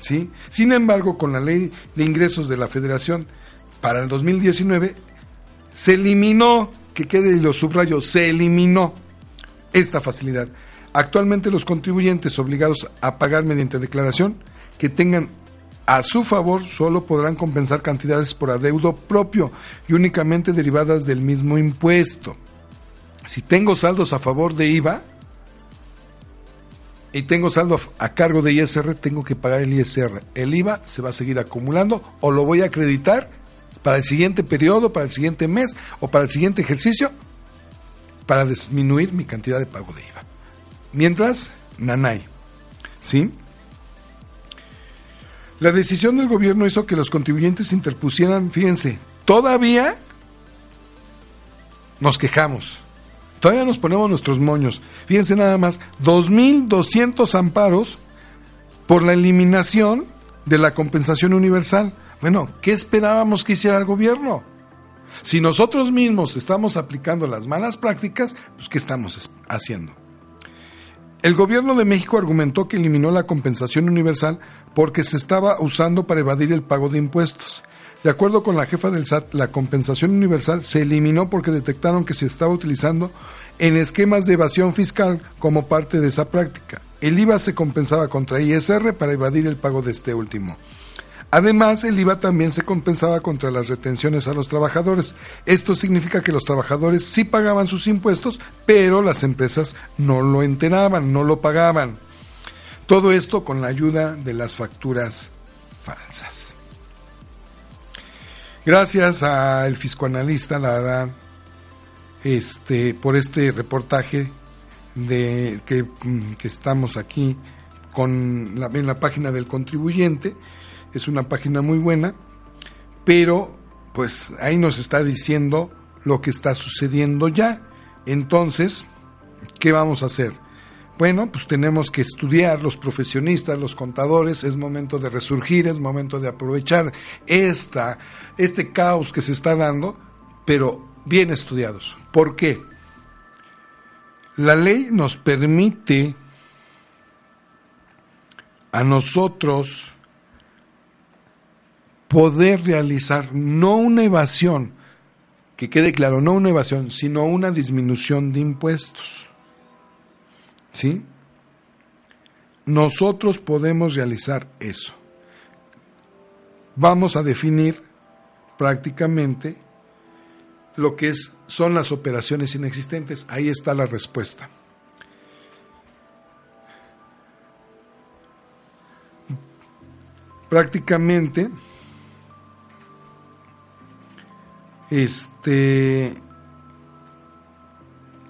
¿sí? 0.00 0.30
Sin 0.50 0.72
embargo, 0.72 1.16
con 1.16 1.32
la 1.32 1.40
ley 1.40 1.70
de 1.94 2.04
ingresos 2.04 2.48
de 2.48 2.56
la 2.56 2.68
Federación 2.68 3.26
para 3.80 4.02
el 4.02 4.08
2019, 4.08 4.94
se 5.74 5.94
eliminó, 5.94 6.70
que 6.94 7.06
quede 7.06 7.36
y 7.36 7.40
lo 7.40 7.52
subrayo, 7.52 8.00
se 8.00 8.30
eliminó 8.30 8.94
esta 9.72 10.00
facilidad. 10.00 10.48
Actualmente 10.92 11.50
los 11.50 11.64
contribuyentes 11.64 12.38
obligados 12.38 12.90
a 13.00 13.18
pagar 13.18 13.44
mediante 13.44 13.78
declaración 13.78 14.36
que 14.78 14.88
tengan 14.88 15.28
a 15.86 16.02
su 16.02 16.24
favor 16.24 16.64
solo 16.64 17.04
podrán 17.04 17.34
compensar 17.34 17.82
cantidades 17.82 18.34
por 18.34 18.50
adeudo 18.50 18.94
propio 18.94 19.50
y 19.88 19.92
únicamente 19.92 20.52
derivadas 20.52 21.04
del 21.04 21.20
mismo 21.20 21.58
impuesto. 21.58 22.36
Si 23.26 23.42
tengo 23.42 23.74
saldos 23.74 24.12
a 24.12 24.18
favor 24.18 24.54
de 24.54 24.68
IVA 24.68 25.02
y 27.12 27.22
tengo 27.22 27.50
saldo 27.50 27.80
a 27.98 28.10
cargo 28.10 28.40
de 28.40 28.52
ISR, 28.52 28.94
tengo 28.94 29.24
que 29.24 29.36
pagar 29.36 29.60
el 29.60 29.72
ISR. 29.72 30.22
El 30.34 30.54
IVA 30.54 30.80
se 30.84 31.02
va 31.02 31.10
a 31.10 31.12
seguir 31.12 31.38
acumulando 31.38 32.02
o 32.20 32.30
lo 32.30 32.44
voy 32.44 32.62
a 32.62 32.66
acreditar 32.66 33.30
para 33.82 33.96
el 33.96 34.04
siguiente 34.04 34.42
periodo, 34.42 34.92
para 34.92 35.04
el 35.04 35.10
siguiente 35.10 35.48
mes 35.48 35.76
o 36.00 36.08
para 36.08 36.24
el 36.24 36.30
siguiente 36.30 36.62
ejercicio 36.62 37.10
para 38.30 38.46
disminuir 38.46 39.12
mi 39.12 39.24
cantidad 39.24 39.58
de 39.58 39.66
pago 39.66 39.92
de 39.92 40.02
IVA. 40.02 40.22
Mientras, 40.92 41.52
nanay. 41.78 42.24
¿Sí? 43.02 43.28
La 45.58 45.72
decisión 45.72 46.16
del 46.16 46.28
gobierno 46.28 46.64
hizo 46.64 46.86
que 46.86 46.94
los 46.94 47.10
contribuyentes 47.10 47.72
interpusieran, 47.72 48.52
fíjense, 48.52 48.98
todavía 49.24 49.96
nos 51.98 52.18
quejamos. 52.18 52.78
Todavía 53.40 53.64
nos 53.64 53.78
ponemos 53.78 54.08
nuestros 54.08 54.38
moños. 54.38 54.80
Fíjense 55.06 55.34
nada 55.34 55.58
más, 55.58 55.80
2.200 56.04 57.36
amparos 57.36 57.98
por 58.86 59.02
la 59.02 59.12
eliminación 59.12 60.06
de 60.46 60.58
la 60.58 60.72
compensación 60.72 61.34
universal. 61.34 61.94
Bueno, 62.20 62.48
¿qué 62.60 62.72
esperábamos 62.72 63.44
que 63.44 63.54
hiciera 63.54 63.78
el 63.78 63.84
gobierno? 63.84 64.42
Si 65.22 65.40
nosotros 65.40 65.90
mismos 65.90 66.36
estamos 66.36 66.76
aplicando 66.76 67.26
las 67.26 67.46
malas 67.46 67.76
prácticas, 67.76 68.36
pues 68.56 68.68
¿qué 68.68 68.78
estamos 68.78 69.30
haciendo? 69.48 69.92
El 71.22 71.34
gobierno 71.34 71.74
de 71.74 71.84
México 71.84 72.16
argumentó 72.16 72.68
que 72.68 72.76
eliminó 72.76 73.10
la 73.10 73.24
compensación 73.24 73.88
universal 73.88 74.38
porque 74.74 75.04
se 75.04 75.16
estaba 75.16 75.60
usando 75.60 76.06
para 76.06 76.20
evadir 76.20 76.52
el 76.52 76.62
pago 76.62 76.88
de 76.88 76.98
impuestos. 76.98 77.62
De 78.02 78.08
acuerdo 78.08 78.42
con 78.42 78.56
la 78.56 78.64
jefa 78.64 78.90
del 78.90 79.06
SAT, 79.06 79.34
la 79.34 79.48
compensación 79.48 80.12
universal 80.12 80.64
se 80.64 80.80
eliminó 80.80 81.28
porque 81.28 81.50
detectaron 81.50 82.06
que 82.06 82.14
se 82.14 82.24
estaba 82.24 82.54
utilizando 82.54 83.10
en 83.58 83.76
esquemas 83.76 84.24
de 84.24 84.34
evasión 84.34 84.72
fiscal 84.72 85.20
como 85.38 85.66
parte 85.68 86.00
de 86.00 86.08
esa 86.08 86.30
práctica. 86.30 86.80
El 87.02 87.18
IVA 87.18 87.38
se 87.38 87.54
compensaba 87.54 88.08
contra 88.08 88.40
ISR 88.40 88.94
para 88.94 89.12
evadir 89.12 89.46
el 89.46 89.56
pago 89.56 89.82
de 89.82 89.92
este 89.92 90.14
último. 90.14 90.56
Además, 91.32 91.84
el 91.84 91.98
IVA 91.98 92.18
también 92.18 92.50
se 92.50 92.62
compensaba 92.62 93.20
contra 93.20 93.52
las 93.52 93.68
retenciones 93.68 94.26
a 94.26 94.34
los 94.34 94.48
trabajadores. 94.48 95.14
Esto 95.46 95.76
significa 95.76 96.22
que 96.22 96.32
los 96.32 96.44
trabajadores 96.44 97.04
sí 97.04 97.22
pagaban 97.22 97.68
sus 97.68 97.86
impuestos, 97.86 98.40
pero 98.66 99.00
las 99.00 99.22
empresas 99.22 99.76
no 99.96 100.22
lo 100.22 100.42
enteraban, 100.42 101.12
no 101.12 101.22
lo 101.22 101.40
pagaban. 101.40 101.98
Todo 102.86 103.12
esto 103.12 103.44
con 103.44 103.60
la 103.60 103.68
ayuda 103.68 104.16
de 104.16 104.34
las 104.34 104.56
facturas 104.56 105.30
falsas. 105.84 106.52
Gracias 108.66 109.22
al 109.22 109.76
fiscoanalista, 109.76 110.58
la 110.58 110.70
verdad, 110.70 111.08
este, 112.24 112.92
por 112.92 113.16
este 113.16 113.52
reportaje 113.52 114.28
de 114.96 115.60
que, 115.64 115.84
mm, 115.84 116.34
estamos 116.42 116.96
aquí 116.96 117.36
con 117.92 118.60
en 118.74 118.86
la 118.86 119.00
página 119.00 119.30
del 119.30 119.46
contribuyente 119.46 120.34
es 120.92 121.08
una 121.08 121.28
página 121.28 121.62
muy 121.62 121.78
buena, 121.78 122.14
pero 123.04 123.56
pues 123.92 124.32
ahí 124.40 124.56
nos 124.56 124.78
está 124.78 125.02
diciendo 125.02 125.70
lo 126.04 126.20
que 126.20 126.30
está 126.30 126.54
sucediendo 126.54 127.28
ya. 127.28 127.62
Entonces, 128.06 128.84
¿qué 129.58 129.72
vamos 129.72 130.02
a 130.02 130.06
hacer? 130.06 130.32
Bueno, 130.98 131.32
pues 131.32 131.46
tenemos 131.46 131.90
que 131.90 132.02
estudiar 132.02 132.62
los 132.62 132.76
profesionistas, 132.76 133.58
los 133.58 133.74
contadores, 133.74 134.44
es 134.44 134.56
momento 134.56 134.98
de 134.98 135.08
resurgir, 135.08 135.66
es 135.66 135.80
momento 135.80 136.20
de 136.20 136.28
aprovechar 136.28 136.92
esta, 137.26 137.98
este 138.36 138.70
caos 138.70 139.12
que 139.12 139.22
se 139.22 139.32
está 139.32 139.56
dando, 139.56 139.98
pero 140.44 140.86
bien 141.06 141.30
estudiados. 141.30 141.96
¿Por 142.12 142.36
qué? 142.36 142.62
La 144.36 144.54
ley 144.54 144.88
nos 144.90 145.16
permite 145.16 146.14
a 148.72 148.84
nosotros 148.84 149.92
poder 152.10 152.64
realizar 152.64 153.32
no 153.32 153.76
una 153.76 154.02
evasión, 154.02 154.72
que 155.56 155.70
quede 155.70 155.92
claro, 155.92 156.20
no 156.20 156.32
una 156.32 156.48
evasión, 156.48 156.90
sino 156.90 157.24
una 157.24 157.52
disminución 157.52 158.32
de 158.32 158.40
impuestos. 158.40 159.26
¿Sí? 160.72 161.04
Nosotros 162.66 163.38
podemos 163.38 163.94
realizar 163.94 164.48
eso. 164.58 164.92
Vamos 166.74 167.14
a 167.14 167.22
definir 167.22 167.80
prácticamente 168.58 169.56
lo 170.74 170.96
que 170.96 171.10
es, 171.10 171.32
son 171.46 171.74
las 171.74 171.92
operaciones 171.92 172.56
inexistentes. 172.56 173.24
Ahí 173.28 173.48
está 173.48 173.72
la 173.72 173.86
respuesta. 173.86 174.50
Prácticamente 180.48 181.48
Este, 184.90 186.14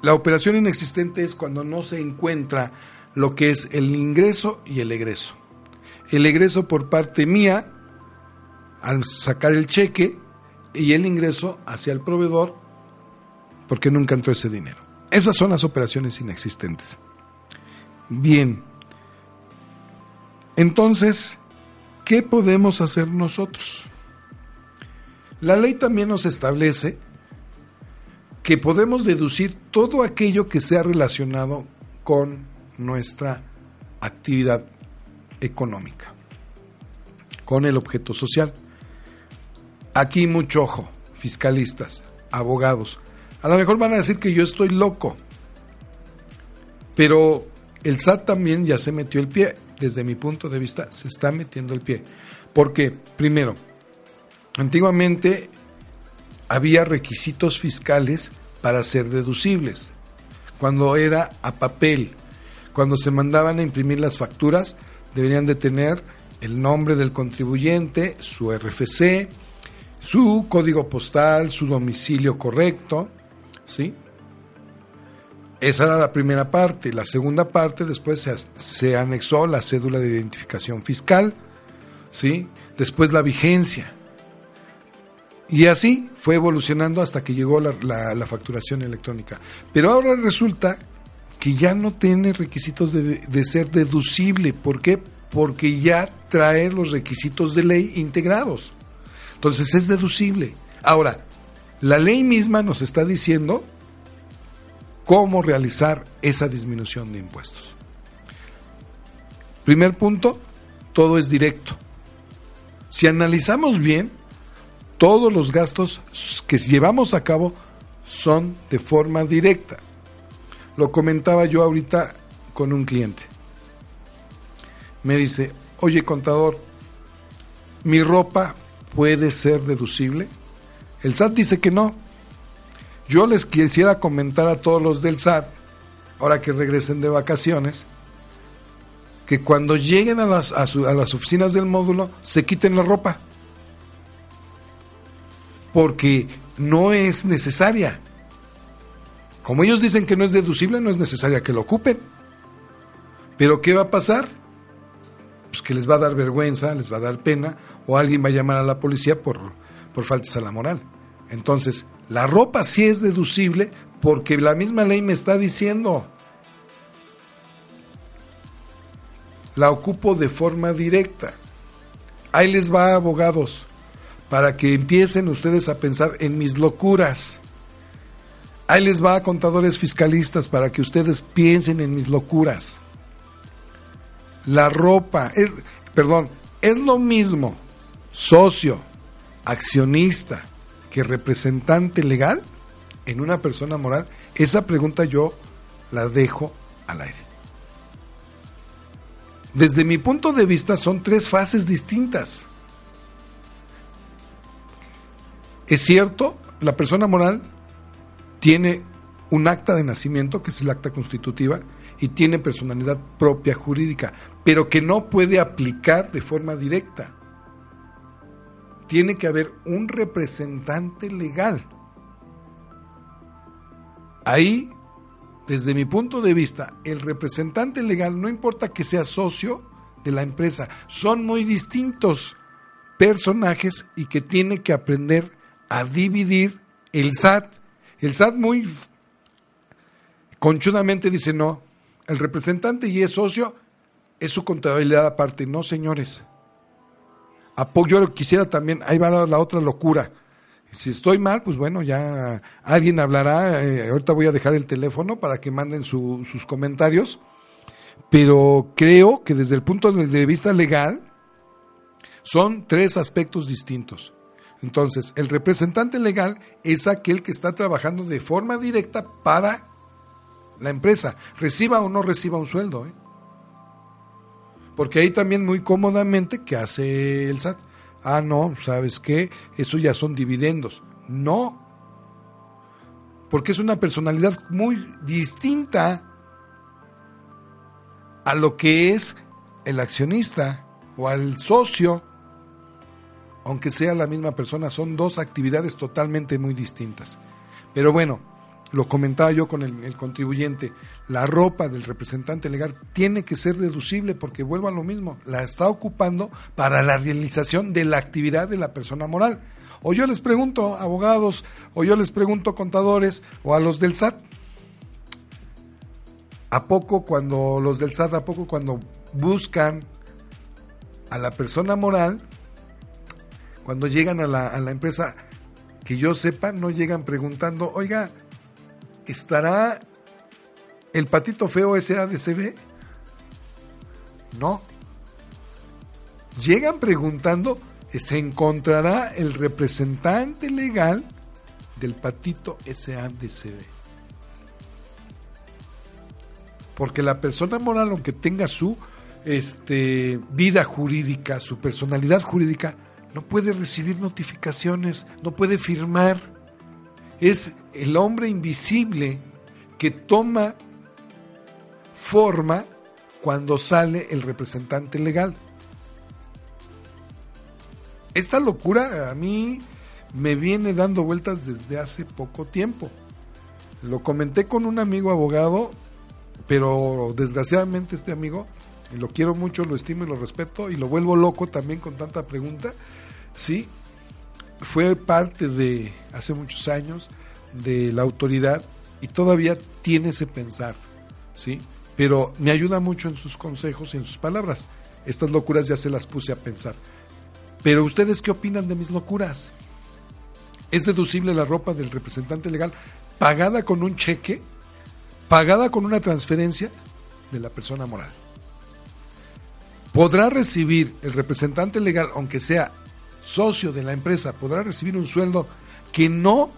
la 0.03 0.15
operación 0.15 0.57
inexistente 0.57 1.25
es 1.25 1.35
cuando 1.35 1.65
no 1.65 1.83
se 1.83 2.01
encuentra 2.01 2.73
lo 3.15 3.35
que 3.35 3.51
es 3.51 3.69
el 3.73 3.95
ingreso 3.97 4.61
y 4.65 4.81
el 4.81 4.93
egreso. 4.93 5.35
El 6.11 6.27
egreso 6.27 6.69
por 6.69 6.89
parte 6.89 7.27
mía, 7.27 7.73
al 8.83 9.05
sacar 9.05 9.53
el 9.53 9.67
cheque, 9.67 10.19
y 10.73 10.93
el 10.93 11.07
ingreso 11.07 11.59
hacia 11.67 11.93
el 11.93 12.01
proveedor, 12.01 12.55
porque 13.69 13.91
nunca 13.91 14.15
entró 14.15 14.33
ese 14.33 14.49
dinero. 14.49 14.79
Esas 15.11 15.37
son 15.37 15.51
las 15.51 15.65
operaciones 15.65 16.21
inexistentes. 16.21 16.99
Bien. 18.09 18.63
Entonces, 20.57 21.39
¿qué 22.05 22.23
podemos 22.23 22.81
hacer 22.81 23.09
nosotros? 23.09 23.90
La 25.41 25.57
ley 25.57 25.75
también 25.75 26.09
nos 26.09 26.27
establece 26.27 26.99
que 28.43 28.59
podemos 28.59 29.05
deducir 29.05 29.57
todo 29.71 30.03
aquello 30.03 30.49
que 30.49 30.61
sea 30.61 30.83
relacionado 30.83 31.67
con 32.05 32.47
nuestra 32.79 33.43
actividad 34.01 34.65
económica, 35.41 36.15
con 37.45 37.65
el 37.65 37.77
objeto 37.77 38.15
social. 38.15 38.53
Aquí 39.95 40.27
mucho 40.27 40.63
ojo, 40.63 40.91
fiscalistas. 41.15 42.03
abogados. 42.33 43.01
A 43.43 43.49
lo 43.49 43.57
mejor 43.57 43.77
van 43.79 43.93
a 43.93 43.97
decir 43.97 44.19
que 44.19 44.33
yo 44.33 44.45
estoy 44.45 44.69
loco, 44.69 45.17
pero 46.95 47.45
el 47.83 47.99
SAT 47.99 48.27
también 48.27 48.67
ya 48.67 48.79
se 48.79 48.93
metió 48.93 49.21
el 49.21 49.29
pie. 49.29 49.57
Desde 49.81 50.05
mi 50.05 50.15
punto 50.15 50.49
de 50.49 50.59
vista, 50.59 50.93
se 50.93 51.09
está 51.09 51.33
metiendo 51.33 51.73
el 51.73 51.81
pie. 51.81 52.05
Porque, 52.53 52.91
primero, 52.91 53.55
antiguamente 54.57 55.51
había 56.49 56.85
requisitos 56.85 57.59
fiscales 57.59 58.33
para 58.61 58.85
ser 58.85 59.09
deducibles. 59.09 59.91
Cuando 60.59 60.97
era 60.97 61.31
a 61.43 61.55
papel, 61.55 62.13
cuando 62.73 62.97
se 62.97 63.11
mandaban 63.11 63.59
a 63.59 63.63
imprimir 63.63 64.01
las 64.01 64.19
facturas, 64.19 64.77
deberían 65.15 65.47
de 65.47 65.55
tener 65.55 66.03
el 66.41 66.61
nombre 66.61 66.97
del 66.97 67.13
contribuyente, 67.13 68.17
su 68.21 68.53
RFC, 68.53 69.29
su 70.01 70.47
código 70.49 70.89
postal, 70.89 71.51
su 71.51 71.67
domicilio 71.67 72.39
correcto, 72.39 73.09
¿sí? 73.67 73.95
Esa 75.61 75.85
era 75.85 75.99
la 75.99 76.11
primera 76.11 76.51
parte. 76.51 76.93
La 76.93 77.05
segunda 77.05 77.49
parte 77.49 77.85
después 77.85 78.23
se, 78.23 78.35
se, 78.57 78.97
anexó 78.97 79.47
la 79.47 79.61
cédula 79.61 79.99
de 79.99 80.09
identificación 80.09 80.83
fiscal, 80.83 81.35
¿sí? 82.11 82.49
Después 82.79 83.13
la 83.13 83.21
vigencia. 83.21 83.93
Y 85.51 85.67
así 85.67 86.09
fue 86.17 86.37
evolucionando 86.37 87.03
hasta 87.03 87.25
que 87.25 87.35
llegó 87.35 87.61
la, 87.61 88.27
facturación 88.27 88.83
electrónica. 88.83 89.41
Pero 89.73 89.91
ahora 89.91 90.15
resulta 90.15 90.79
que 91.39 91.55
ya 91.55 91.75
no 91.75 91.93
tiene 91.93 92.33
requisitos 92.33 92.93
de, 92.93 93.19
de 93.19 93.45
ser 93.45 93.71
deducible. 93.71 94.53
¿Por 94.53 94.81
qué? 94.81 95.03
Porque 95.31 95.81
ya 95.81 96.09
trae 96.29 96.71
los 96.71 96.93
requisitos 96.93 97.55
de 97.55 97.65
ley 97.65 97.93
integrados. 97.97 98.73
Entonces 99.35 99.75
es 99.75 99.89
deducible. 99.89 100.55
Ahora, 100.83 101.25
la 101.81 101.99
ley 101.99 102.23
misma 102.23 102.63
nos 102.63 102.83
está 102.83 103.05
diciendo 103.05 103.65
cómo 105.05 105.43
realizar 105.43 106.05
esa 106.23 106.47
disminución 106.47 107.13
de 107.13 107.19
impuestos. 107.19 107.75
Primer 109.65 109.97
punto, 109.97 110.39
todo 110.93 111.19
es 111.19 111.29
directo. 111.29 111.77
Si 112.91 113.07
analizamos 113.07 113.79
bien, 113.79 114.11
todos 115.01 115.33
los 115.33 115.51
gastos 115.51 116.03
que 116.47 116.59
llevamos 116.59 117.15
a 117.15 117.25
cabo 117.25 117.55
son 118.07 118.55
de 118.69 118.79
forma 118.79 119.25
directa. 119.25 119.79
Lo 120.77 120.93
comentaba 120.93 121.47
yo 121.47 121.63
ahorita 121.63 122.13
con 122.53 122.75
un 122.75 122.85
cliente. 122.85 123.23
Me 125.03 125.17
dice, 125.17 125.53
oye 125.79 126.03
contador, 126.03 126.59
mi 127.83 128.03
ropa 128.03 128.55
puede 128.95 129.31
ser 129.31 129.63
deducible. 129.63 130.29
El 131.03 131.15
SAT 131.15 131.33
dice 131.33 131.61
que 131.61 131.71
no, 131.71 131.95
yo 133.09 133.27
les 133.27 133.47
quisiera 133.47 134.01
comentar 134.01 134.49
a 134.49 134.61
todos 134.61 134.83
los 134.83 135.01
del 135.01 135.19
SAT, 135.19 135.47
ahora 136.19 136.43
que 136.43 136.53
regresen 136.53 137.01
de 137.01 137.09
vacaciones, 137.09 137.87
que 139.25 139.41
cuando 139.41 139.77
lleguen 139.77 140.21
a 140.21 140.27
las, 140.27 140.53
a, 140.53 140.67
las 140.67 141.15
oficinas 141.15 141.55
del 141.55 141.65
módulo 141.65 142.11
se 142.23 142.45
quiten 142.45 142.77
la 142.77 142.83
ropa. 142.83 143.19
Porque 145.73 146.29
no 146.57 146.93
es 146.93 147.27
necesaria. 147.27 148.01
Como 149.43 149.65
ellos 149.65 149.81
dicen 149.81 150.07
que 150.07 150.17
no 150.17 150.25
es 150.25 150.33
deducible, 150.33 150.81
no 150.81 150.91
es 150.91 150.99
necesaria 150.99 151.43
que 151.43 151.53
lo 151.53 151.63
ocupen. 151.63 151.99
Pero 153.37 153.61
¿qué 153.61 153.75
va 153.75 153.83
a 153.83 153.91
pasar? 153.91 154.29
Pues 155.51 155.63
que 155.63 155.75
les 155.75 155.89
va 155.89 155.95
a 155.97 155.99
dar 155.99 156.15
vergüenza, 156.15 156.75
les 156.75 156.93
va 156.93 156.99
a 156.99 157.01
dar 157.01 157.23
pena, 157.23 157.57
o 157.87 157.97
alguien 157.97 158.23
va 158.23 158.29
a 158.29 158.33
llamar 158.33 158.59
a 158.59 158.63
la 158.63 158.79
policía 158.79 159.23
por, 159.23 159.53
por 159.95 160.05
faltas 160.05 160.37
a 160.37 160.41
la 160.41 160.53
moral. 160.53 160.83
Entonces, 161.31 161.87
la 162.09 162.27
ropa 162.27 162.65
sí 162.65 162.85
es 162.85 163.01
deducible 163.01 163.71
porque 164.01 164.37
la 164.39 164.55
misma 164.55 164.85
ley 164.85 165.03
me 165.03 165.13
está 165.13 165.39
diciendo. 165.39 166.07
La 169.57 169.71
ocupo 169.71 170.15
de 170.15 170.29
forma 170.29 170.73
directa. 170.73 171.35
Ahí 172.33 172.53
les 172.53 172.73
va, 172.73 172.95
abogados, 172.95 173.67
para 174.31 174.57
que 174.57 174.73
empiecen 174.73 175.29
ustedes 175.29 175.69
a 175.69 175.79
pensar 175.79 176.17
en 176.21 176.39
mis 176.39 176.57
locuras. 176.57 177.39
Ahí 178.67 178.83
les 178.83 179.05
va, 179.05 179.23
contadores 179.23 179.79
fiscalistas, 179.79 180.49
para 180.49 180.71
que 180.71 180.81
ustedes 180.81 181.21
piensen 181.21 181.81
en 181.81 181.95
mis 181.95 182.09
locuras. 182.09 182.77
La 184.47 184.71
ropa, 184.71 185.33
perdón, 185.95 186.31
es 186.63 186.79
lo 186.79 186.99
mismo, 186.99 187.57
socio, 188.13 188.79
accionista, 189.45 190.43
que 190.91 191.03
representante 191.03 192.03
legal 192.03 192.43
en 193.07 193.21
una 193.21 193.39
persona 193.39 193.77
moral? 193.77 194.07
Esa 194.35 194.67
pregunta 194.67 195.05
yo 195.05 195.35
la 195.91 196.09
dejo 196.09 196.53
al 196.87 197.01
aire. 197.03 197.19
Desde 199.55 199.85
mi 199.85 199.99
punto 199.99 200.33
de 200.33 200.47
vista 200.47 200.77
son 200.77 201.03
tres 201.03 201.29
fases 201.29 201.67
distintas. 201.67 202.45
Es 205.71 205.81
cierto, 205.81 206.37
la 206.61 206.77
persona 206.77 207.07
moral 207.07 207.41
tiene 208.41 208.83
un 209.31 209.49
acta 209.49 209.75
de 209.75 209.85
nacimiento, 209.85 210.43
que 210.43 210.51
es 210.51 210.61
el 210.61 210.69
acta 210.69 210.91
constitutiva, 210.91 211.61
y 211.99 212.09
tiene 212.09 212.39
personalidad 212.39 212.99
propia 213.19 213.55
jurídica, 213.55 214.13
pero 214.45 214.69
que 214.69 214.83
no 214.83 215.09
puede 215.09 215.41
aplicar 215.41 216.13
de 216.13 216.21
forma 216.21 216.57
directa 216.57 217.15
tiene 218.91 219.15
que 219.15 219.29
haber 219.29 219.53
un 219.67 219.87
representante 219.87 221.13
legal. 221.13 221.65
Ahí, 224.25 224.69
desde 225.47 225.75
mi 225.75 225.85
punto 225.85 226.21
de 226.21 226.35
vista, 226.35 226.75
el 226.83 226.99
representante 226.99 227.85
legal, 227.85 228.21
no 228.21 228.29
importa 228.29 228.71
que 228.71 228.83
sea 228.83 229.05
socio 229.05 229.63
de 230.03 230.11
la 230.11 230.23
empresa, 230.23 230.69
son 230.89 231.25
muy 231.25 231.45
distintos 231.45 232.37
personajes 232.99 233.87
y 233.95 234.07
que 234.07 234.21
tiene 234.21 234.61
que 234.61 234.73
aprender 234.73 235.39
a 235.71 235.85
dividir 235.85 236.61
el 236.93 237.15
SAT. 237.15 237.55
El 238.01 238.15
SAT 238.15 238.35
muy 238.35 238.69
conchudamente 240.39 241.11
dice, 241.11 241.33
no, 241.33 241.63
el 242.07 242.19
representante 242.19 242.89
y 242.89 243.03
es 243.03 243.13
socio, 243.13 243.57
es 244.19 244.31
su 244.31 244.45
contabilidad 244.45 245.07
aparte. 245.07 245.47
No, 245.47 245.63
señores 245.63 246.25
yo 247.89 248.15
quisiera 248.15 248.49
también, 248.49 248.81
ahí 248.87 248.99
va 248.99 249.27
la, 249.27 249.39
otra 249.39 249.61
locura. 249.61 250.11
Si 250.73 250.91
estoy 250.91 251.19
mal, 251.19 251.43
pues 251.43 251.57
bueno, 251.57 251.83
ya 251.83 252.41
alguien 252.63 253.01
hablará. 253.01 253.65
Eh, 253.65 253.89
ahorita 253.91 254.13
voy 254.13 254.27
a 254.27 254.33
dejar 254.33 254.55
el 254.55 254.67
teléfono 254.67 255.17
para 255.17 255.39
que 255.39 255.51
manden 255.51 255.83
sus 255.83 256.47
comentarios. 256.47 257.19
Pero 258.09 258.73
creo 258.77 259.23
que 259.25 259.35
desde 259.35 259.57
el 259.57 259.63
punto 259.63 259.91
de 259.91 260.27
vista 260.27 260.53
legal 260.53 261.01
son 262.23 262.67
tres 262.67 262.97
aspectos 262.97 263.47
distintos. 263.47 264.13
Entonces, 264.63 265.13
el 265.17 265.29
representante 265.29 265.99
legal 265.99 266.39
es 266.65 266.87
aquel 266.87 267.23
que 267.23 267.33
está 267.33 267.55
trabajando 267.55 268.05
de 268.05 268.21
forma 268.21 268.59
directa 268.59 269.07
para 269.23 269.67
la 270.61 270.71
empresa, 270.71 271.17
reciba 271.39 271.81
o 271.81 271.89
no 271.89 272.03
reciba 272.03 272.39
un 272.39 272.47
sueldo. 272.47 272.87
¿eh? 272.87 272.93
Porque 274.77 275.01
ahí 275.01 275.11
también 275.11 275.45
muy 275.45 275.61
cómodamente, 275.61 276.45
¿qué 276.45 276.57
hace 276.57 277.31
el 277.31 277.41
SAT? 277.41 277.59
Ah, 278.03 278.21
no, 278.21 278.55
¿sabes 278.63 279.01
qué? 279.01 279.31
Eso 279.57 279.79
ya 279.79 279.95
son 279.95 280.15
dividendos. 280.15 280.83
No. 281.09 281.59
Porque 283.29 283.53
es 283.53 283.59
una 283.59 283.77
personalidad 283.77 284.39
muy 284.51 284.95
distinta 285.03 286.03
a 288.25 288.35
lo 288.35 288.57
que 288.57 288.93
es 288.93 289.17
el 289.65 289.81
accionista 289.81 290.67
o 290.97 291.09
al 291.09 291.39
socio, 291.39 292.03
aunque 293.45 293.71
sea 293.71 293.95
la 293.95 294.07
misma 294.07 294.33
persona, 294.33 294.71
son 294.71 294.97
dos 294.97 295.19
actividades 295.19 295.77
totalmente 295.77 296.39
muy 296.39 296.55
distintas. 296.55 297.19
Pero 297.75 297.93
bueno, 297.93 298.21
lo 298.73 298.89
comentaba 298.89 299.33
yo 299.33 299.49
con 299.49 299.63
el, 299.63 299.97
contribuyente, 299.97 300.73
la 301.09 301.27
ropa 301.27 301.69
del 301.69 301.83
representante 301.83 302.49
legal 302.49 302.75
tiene 302.93 303.25
que 303.25 303.37
ser 303.37 303.57
deducible 303.57 304.15
porque 304.15 304.43
vuelvo 304.43 304.69
a 304.69 304.73
lo 304.73 304.85
mismo, 304.85 305.19
la 305.27 305.43
está 305.43 305.69
ocupando 305.69 306.31
para 306.55 306.83
la 306.83 306.99
realización 306.99 307.73
de 307.73 307.85
la 307.85 307.99
actividad 307.99 308.49
de 308.49 308.57
la 308.57 308.73
persona 308.73 309.07
moral. 309.07 309.41
O 309.83 309.93
yo 309.93 310.07
les 310.07 310.21
pregunto, 310.21 310.77
abogados, 310.77 311.45
o 311.75 311.85
yo 311.85 311.97
les 311.97 312.11
pregunto, 312.11 312.55
contadores, 312.55 313.23
o 313.43 313.55
a 313.55 313.61
los 313.61 313.81
del 313.81 313.97
SAT, 313.97 314.17
¿a 316.51 316.67
poco 316.67 317.05
cuando 317.05 317.61
los 317.61 317.79
del 317.79 317.93
SAT, 317.93 318.15
a 318.15 318.25
poco 318.25 318.47
cuando 318.47 318.79
buscan 319.15 319.83
a 321.09 321.19
la 321.19 321.31
persona 321.31 321.75
moral, 321.77 322.21
cuando 323.71 323.87
llegan 323.87 324.19
a 324.19 324.27
la, 324.27 324.49
a 324.49 324.59
la 324.59 324.73
empresa, 324.73 325.15
que 325.85 325.97
yo 325.97 326.13
sepa, 326.13 326.51
no 326.51 326.71
llegan 326.71 327.05
preguntando, 327.05 327.71
oiga, 327.73 328.11
¿estará 329.07 329.79
el 330.93 331.07
patito 331.07 331.47
feo 331.47 331.81
SADCB? 331.81 332.57
No. 334.41 334.61
Llegan 336.45 336.81
preguntando, 336.81 337.61
¿se 337.93 338.19
encontrará 338.19 339.07
el 339.15 339.35
representante 339.35 340.51
legal 340.51 341.05
del 341.79 341.95
patito 341.95 342.59
SADCB. 342.67 343.63
Porque 346.75 347.05
la 347.05 347.21
persona 347.21 347.61
moral, 347.61 347.91
aunque 347.91 348.11
tenga 348.11 348.49
su 348.49 348.77
este, 349.25 350.19
vida 350.33 350.65
jurídica, 350.65 351.39
su 351.39 351.59
personalidad 351.61 352.23
jurídica, 352.23 352.75
no 353.15 353.23
puede 353.23 353.53
recibir 353.53 353.99
notificaciones, 353.99 355.07
no 355.23 355.33
puede 355.33 355.59
firmar. 355.59 356.21
Es 357.21 357.53
el 357.73 357.97
hombre 357.97 358.29
invisible 358.29 359.21
que 359.79 359.91
toma 359.91 360.55
forma 361.95 362.65
cuando 363.21 363.59
sale 363.59 364.09
el 364.11 364.23
representante 364.23 364.99
legal. 364.99 365.35
Esta 368.15 368.41
locura 368.41 369.11
a 369.11 369.15
mí 369.15 369.61
me 370.15 370.35
viene 370.35 370.75
dando 370.75 371.05
vueltas 371.05 371.47
desde 371.47 371.79
hace 371.79 372.05
poco 372.05 372.45
tiempo. 372.45 372.91
Lo 373.83 374.03
comenté 374.03 374.47
con 374.47 374.67
un 374.67 374.79
amigo 374.79 375.11
abogado, 375.11 375.71
pero 376.47 377.15
desgraciadamente 377.17 377.95
este 377.97 378.13
amigo, 378.13 378.47
lo 378.97 379.09
quiero 379.09 379.35
mucho, 379.35 379.65
lo 379.65 379.77
estimo 379.77 380.05
y 380.05 380.09
lo 380.09 380.17
respeto, 380.17 380.71
y 380.71 380.77
lo 380.77 380.89
vuelvo 380.89 381.17
loco 381.17 381.47
también 381.47 381.81
con 381.81 381.95
tanta 381.95 382.25
pregunta, 382.25 382.73
sí, 383.35 383.69
fue 384.61 384.97
parte 384.97 385.49
de, 385.49 385.93
hace 386.13 386.35
muchos 386.35 386.69
años, 386.69 387.09
de 387.53 387.93
la 387.93 388.03
autoridad 388.03 388.63
y 389.01 389.09
todavía 389.09 389.57
tiene 389.83 390.11
ese 390.11 390.27
pensar, 390.27 390.75
¿sí? 391.37 391.59
Pero 391.97 392.33
me 392.39 392.51
ayuda 392.51 392.81
mucho 392.81 393.09
en 393.09 393.17
sus 393.17 393.37
consejos 393.37 393.95
y 393.95 393.99
en 393.99 394.05
sus 394.05 394.19
palabras. 394.19 394.65
Estas 395.07 395.31
locuras 395.31 395.67
ya 395.67 395.77
se 395.77 395.91
las 395.91 396.07
puse 396.07 396.33
a 396.33 396.37
pensar. 396.37 396.75
Pero 397.63 397.85
ustedes 397.85 398.23
qué 398.23 398.31
opinan 398.31 398.69
de 398.69 398.75
mis 398.75 398.91
locuras? 398.91 399.53
¿Es 400.71 400.85
deducible 400.85 401.35
la 401.35 401.45
ropa 401.45 401.75
del 401.75 401.91
representante 401.91 402.51
legal 402.51 402.73
pagada 403.19 403.65
con 403.65 403.83
un 403.83 403.97
cheque, 403.97 404.41
pagada 405.29 405.71
con 405.71 405.85
una 405.85 406.01
transferencia 406.01 406.71
de 407.33 407.41
la 407.41 407.51
persona 407.51 407.87
moral? 407.87 408.11
¿Podrá 409.93 410.31
recibir 410.31 410.95
el 411.03 411.13
representante 411.13 411.81
legal, 411.81 412.11
aunque 412.15 412.39
sea 412.39 412.71
socio 413.23 413.73
de 413.73 413.83
la 413.83 413.93
empresa, 413.93 414.33
podrá 414.33 414.63
recibir 414.63 414.97
un 414.97 415.07
sueldo 415.07 415.47
que 415.93 416.09
no 416.09 416.51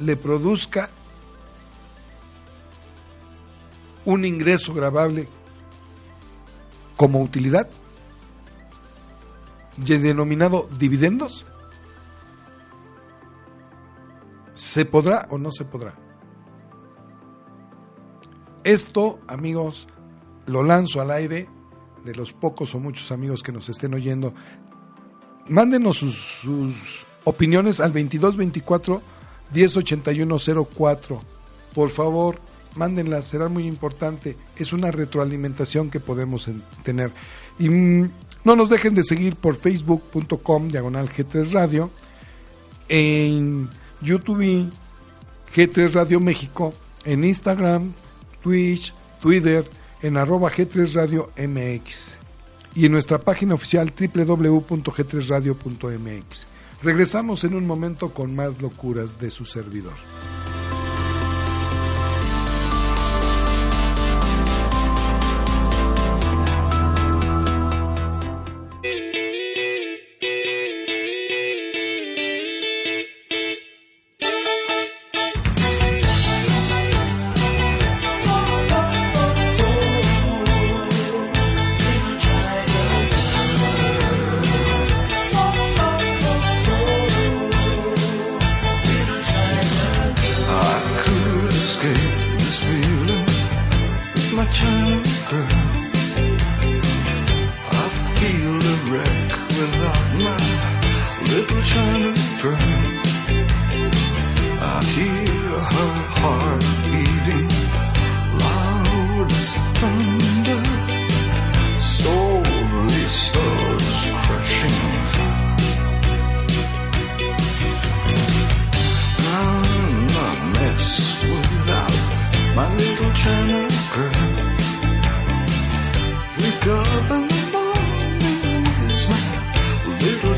le 0.00 0.16
produzca 0.16 0.90
un 4.04 4.24
ingreso 4.24 4.72
grabable 4.72 5.28
como 6.96 7.20
utilidad? 7.20 7.68
denominado 9.76 10.68
dividendos? 10.78 11.44
¿Se 14.54 14.86
podrá 14.86 15.26
o 15.30 15.36
no 15.36 15.50
se 15.50 15.66
podrá? 15.66 15.94
Esto, 18.64 19.20
amigos, 19.28 19.86
lo 20.46 20.62
lanzo 20.62 21.00
al 21.00 21.10
aire 21.10 21.48
de 22.04 22.14
los 22.14 22.32
pocos 22.32 22.74
o 22.74 22.80
muchos 22.80 23.12
amigos 23.12 23.42
que 23.42 23.52
nos 23.52 23.68
estén 23.68 23.92
oyendo. 23.94 24.32
Mándenos 25.48 25.98
sus, 25.98 27.04
opiniones 27.24 27.80
al 27.80 27.92
2224 27.92 29.02
108104. 29.52 31.20
Por 31.74 31.90
favor, 31.90 32.40
mándenlas, 32.74 33.28
será 33.28 33.48
muy 33.48 33.66
importante. 33.66 34.36
Es 34.56 34.72
una 34.72 34.90
retroalimentación 34.90 35.90
que 35.90 36.00
podemos 36.00 36.48
tener. 36.82 37.12
Y 37.58 37.68
mm, 37.68 38.10
no 38.44 38.56
nos 38.56 38.70
dejen 38.70 38.94
de 38.94 39.04
seguir 39.04 39.36
por 39.36 39.56
facebook.com 39.56 40.68
diagonal 40.68 41.08
G3 41.08 41.50
Radio, 41.52 41.90
en 42.88 43.68
YouTube 44.00 44.70
G3 45.54 45.92
Radio 45.92 46.20
México, 46.20 46.74
en 47.04 47.24
Instagram, 47.24 47.92
Twitch, 48.42 48.92
Twitter, 49.20 49.64
en 50.02 50.16
arroba 50.16 50.50
G3 50.50 50.92
Radio 50.92 51.30
MX 51.36 52.25
y 52.76 52.86
en 52.86 52.92
nuestra 52.92 53.18
página 53.18 53.54
oficial 53.54 53.92
www.g3radio.mx. 53.98 56.46
Regresamos 56.82 57.42
en 57.44 57.54
un 57.54 57.66
momento 57.66 58.10
con 58.10 58.36
más 58.36 58.60
locuras 58.60 59.18
de 59.18 59.30
su 59.30 59.46
servidor. 59.46 59.94
girl. 95.30 95.48
I 97.72 97.86
feel 98.18 98.54
a 98.54 98.76
wreck 98.90 99.30
without 99.58 100.06
my 100.26 100.40
little 101.30 101.62
China 101.62 102.12
girl. 102.42 102.68
I 104.60 104.82
hear 104.94 105.52
her 105.74 105.94
heart 106.18 106.64
beating 106.92 107.48
loud 108.38 109.32
as 109.32 109.50
thunder. 109.78 110.62
Stars 113.08 114.08
crashing. 114.22 114.78
I'm 119.38 120.08
a 120.08 120.30
mess 120.54 120.86
without 121.22 121.92
my 122.56 122.66
little 122.76 123.12
China 123.12 123.65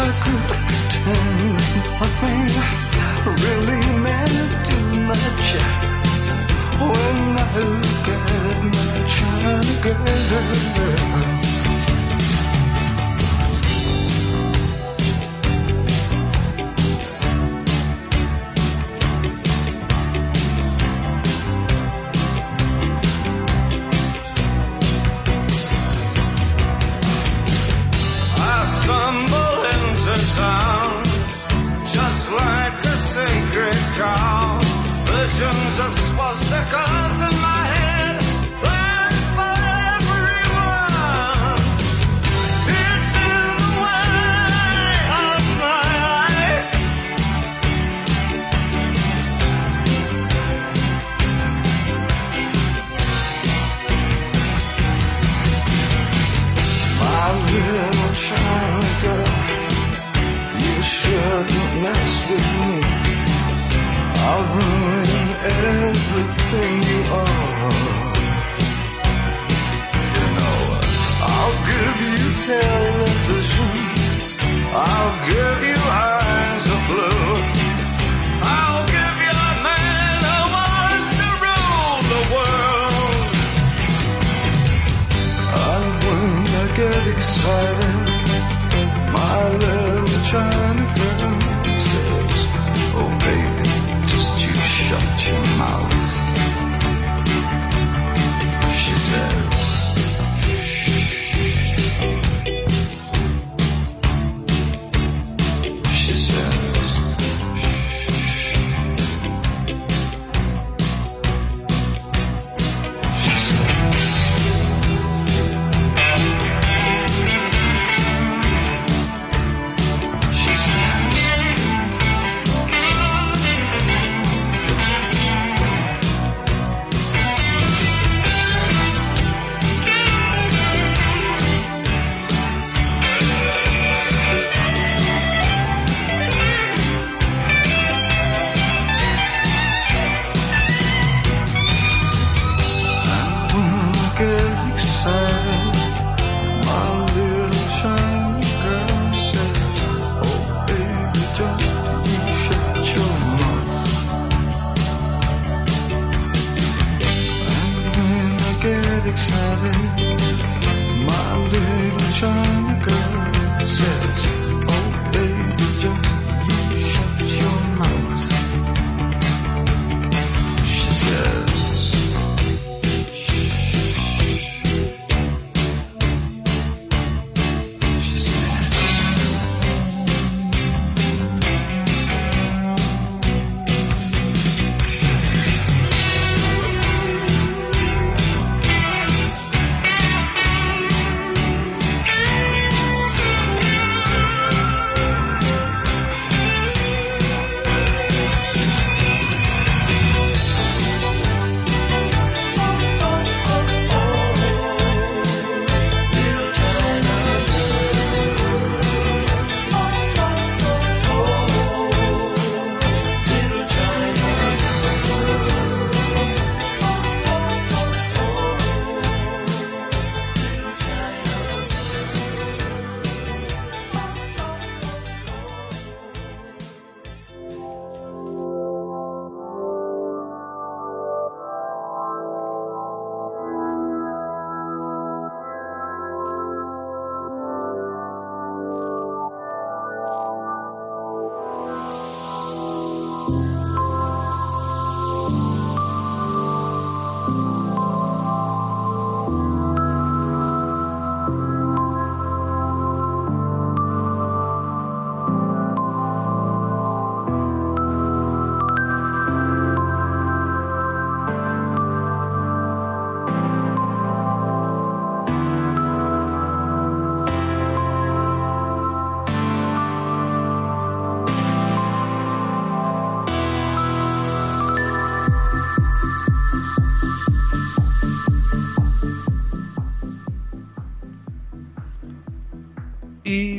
I 0.00 0.06
could 0.22 0.44
pretend 0.68 1.58
a 1.98 2.08
thing 2.20 2.88
really 3.42 3.82
meant 4.04 4.66
too 4.66 4.86
much. 5.10 5.46
When 6.78 7.18
I 7.36 7.58
look 7.58 8.06
at 8.14 8.62
my 8.74 8.92
child 9.14 9.68
again. 9.78 11.37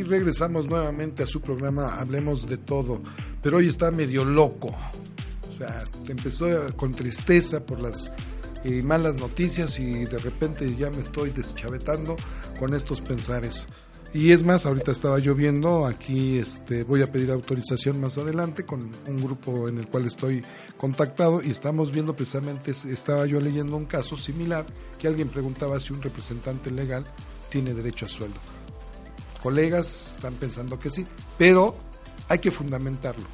Regresamos 0.09 0.67
nuevamente 0.67 1.23
a 1.23 1.27
su 1.27 1.39
programa 1.39 1.99
Hablemos 1.99 2.49
de 2.49 2.57
todo, 2.57 3.01
pero 3.41 3.57
hoy 3.57 3.67
está 3.67 3.91
medio 3.91 4.25
loco. 4.25 4.75
O 5.47 5.53
sea, 5.53 5.83
empezó 6.07 6.47
con 6.75 6.95
tristeza 6.95 7.65
por 7.65 7.81
las 7.81 8.11
eh, 8.63 8.81
malas 8.81 9.17
noticias 9.17 9.79
y 9.79 10.05
de 10.05 10.17
repente 10.17 10.75
ya 10.75 10.89
me 10.89 11.01
estoy 11.01 11.29
deschavetando 11.29 12.15
con 12.59 12.73
estos 12.73 12.99
pensares. 13.01 13.67
Y 14.11 14.31
es 14.31 14.43
más, 14.43 14.65
ahorita 14.65 14.91
estaba 14.91 15.19
lloviendo, 15.19 15.85
aquí 15.85 16.39
este, 16.39 16.83
voy 16.83 17.03
a 17.03 17.11
pedir 17.11 17.29
autorización 17.29 18.01
más 18.01 18.17
adelante 18.17 18.65
con 18.65 18.89
un 19.05 19.17
grupo 19.17 19.69
en 19.69 19.77
el 19.77 19.87
cual 19.87 20.07
estoy 20.07 20.41
contactado 20.77 21.43
y 21.43 21.51
estamos 21.51 21.91
viendo 21.91 22.15
precisamente, 22.15 22.71
estaba 22.71 23.27
yo 23.27 23.39
leyendo 23.39 23.77
un 23.77 23.85
caso 23.85 24.17
similar 24.17 24.65
que 24.97 25.07
alguien 25.07 25.29
preguntaba 25.29 25.79
si 25.79 25.93
un 25.93 26.01
representante 26.01 26.71
legal 26.71 27.03
tiene 27.51 27.75
derecho 27.75 28.07
a 28.07 28.09
sueldo. 28.09 28.58
Colegas 29.41 30.13
están 30.15 30.35
pensando 30.35 30.79
que 30.79 30.89
sí, 30.89 31.05
pero 31.37 31.75
hay 32.27 32.39
que 32.39 32.51
fundamentarlo. 32.51 33.25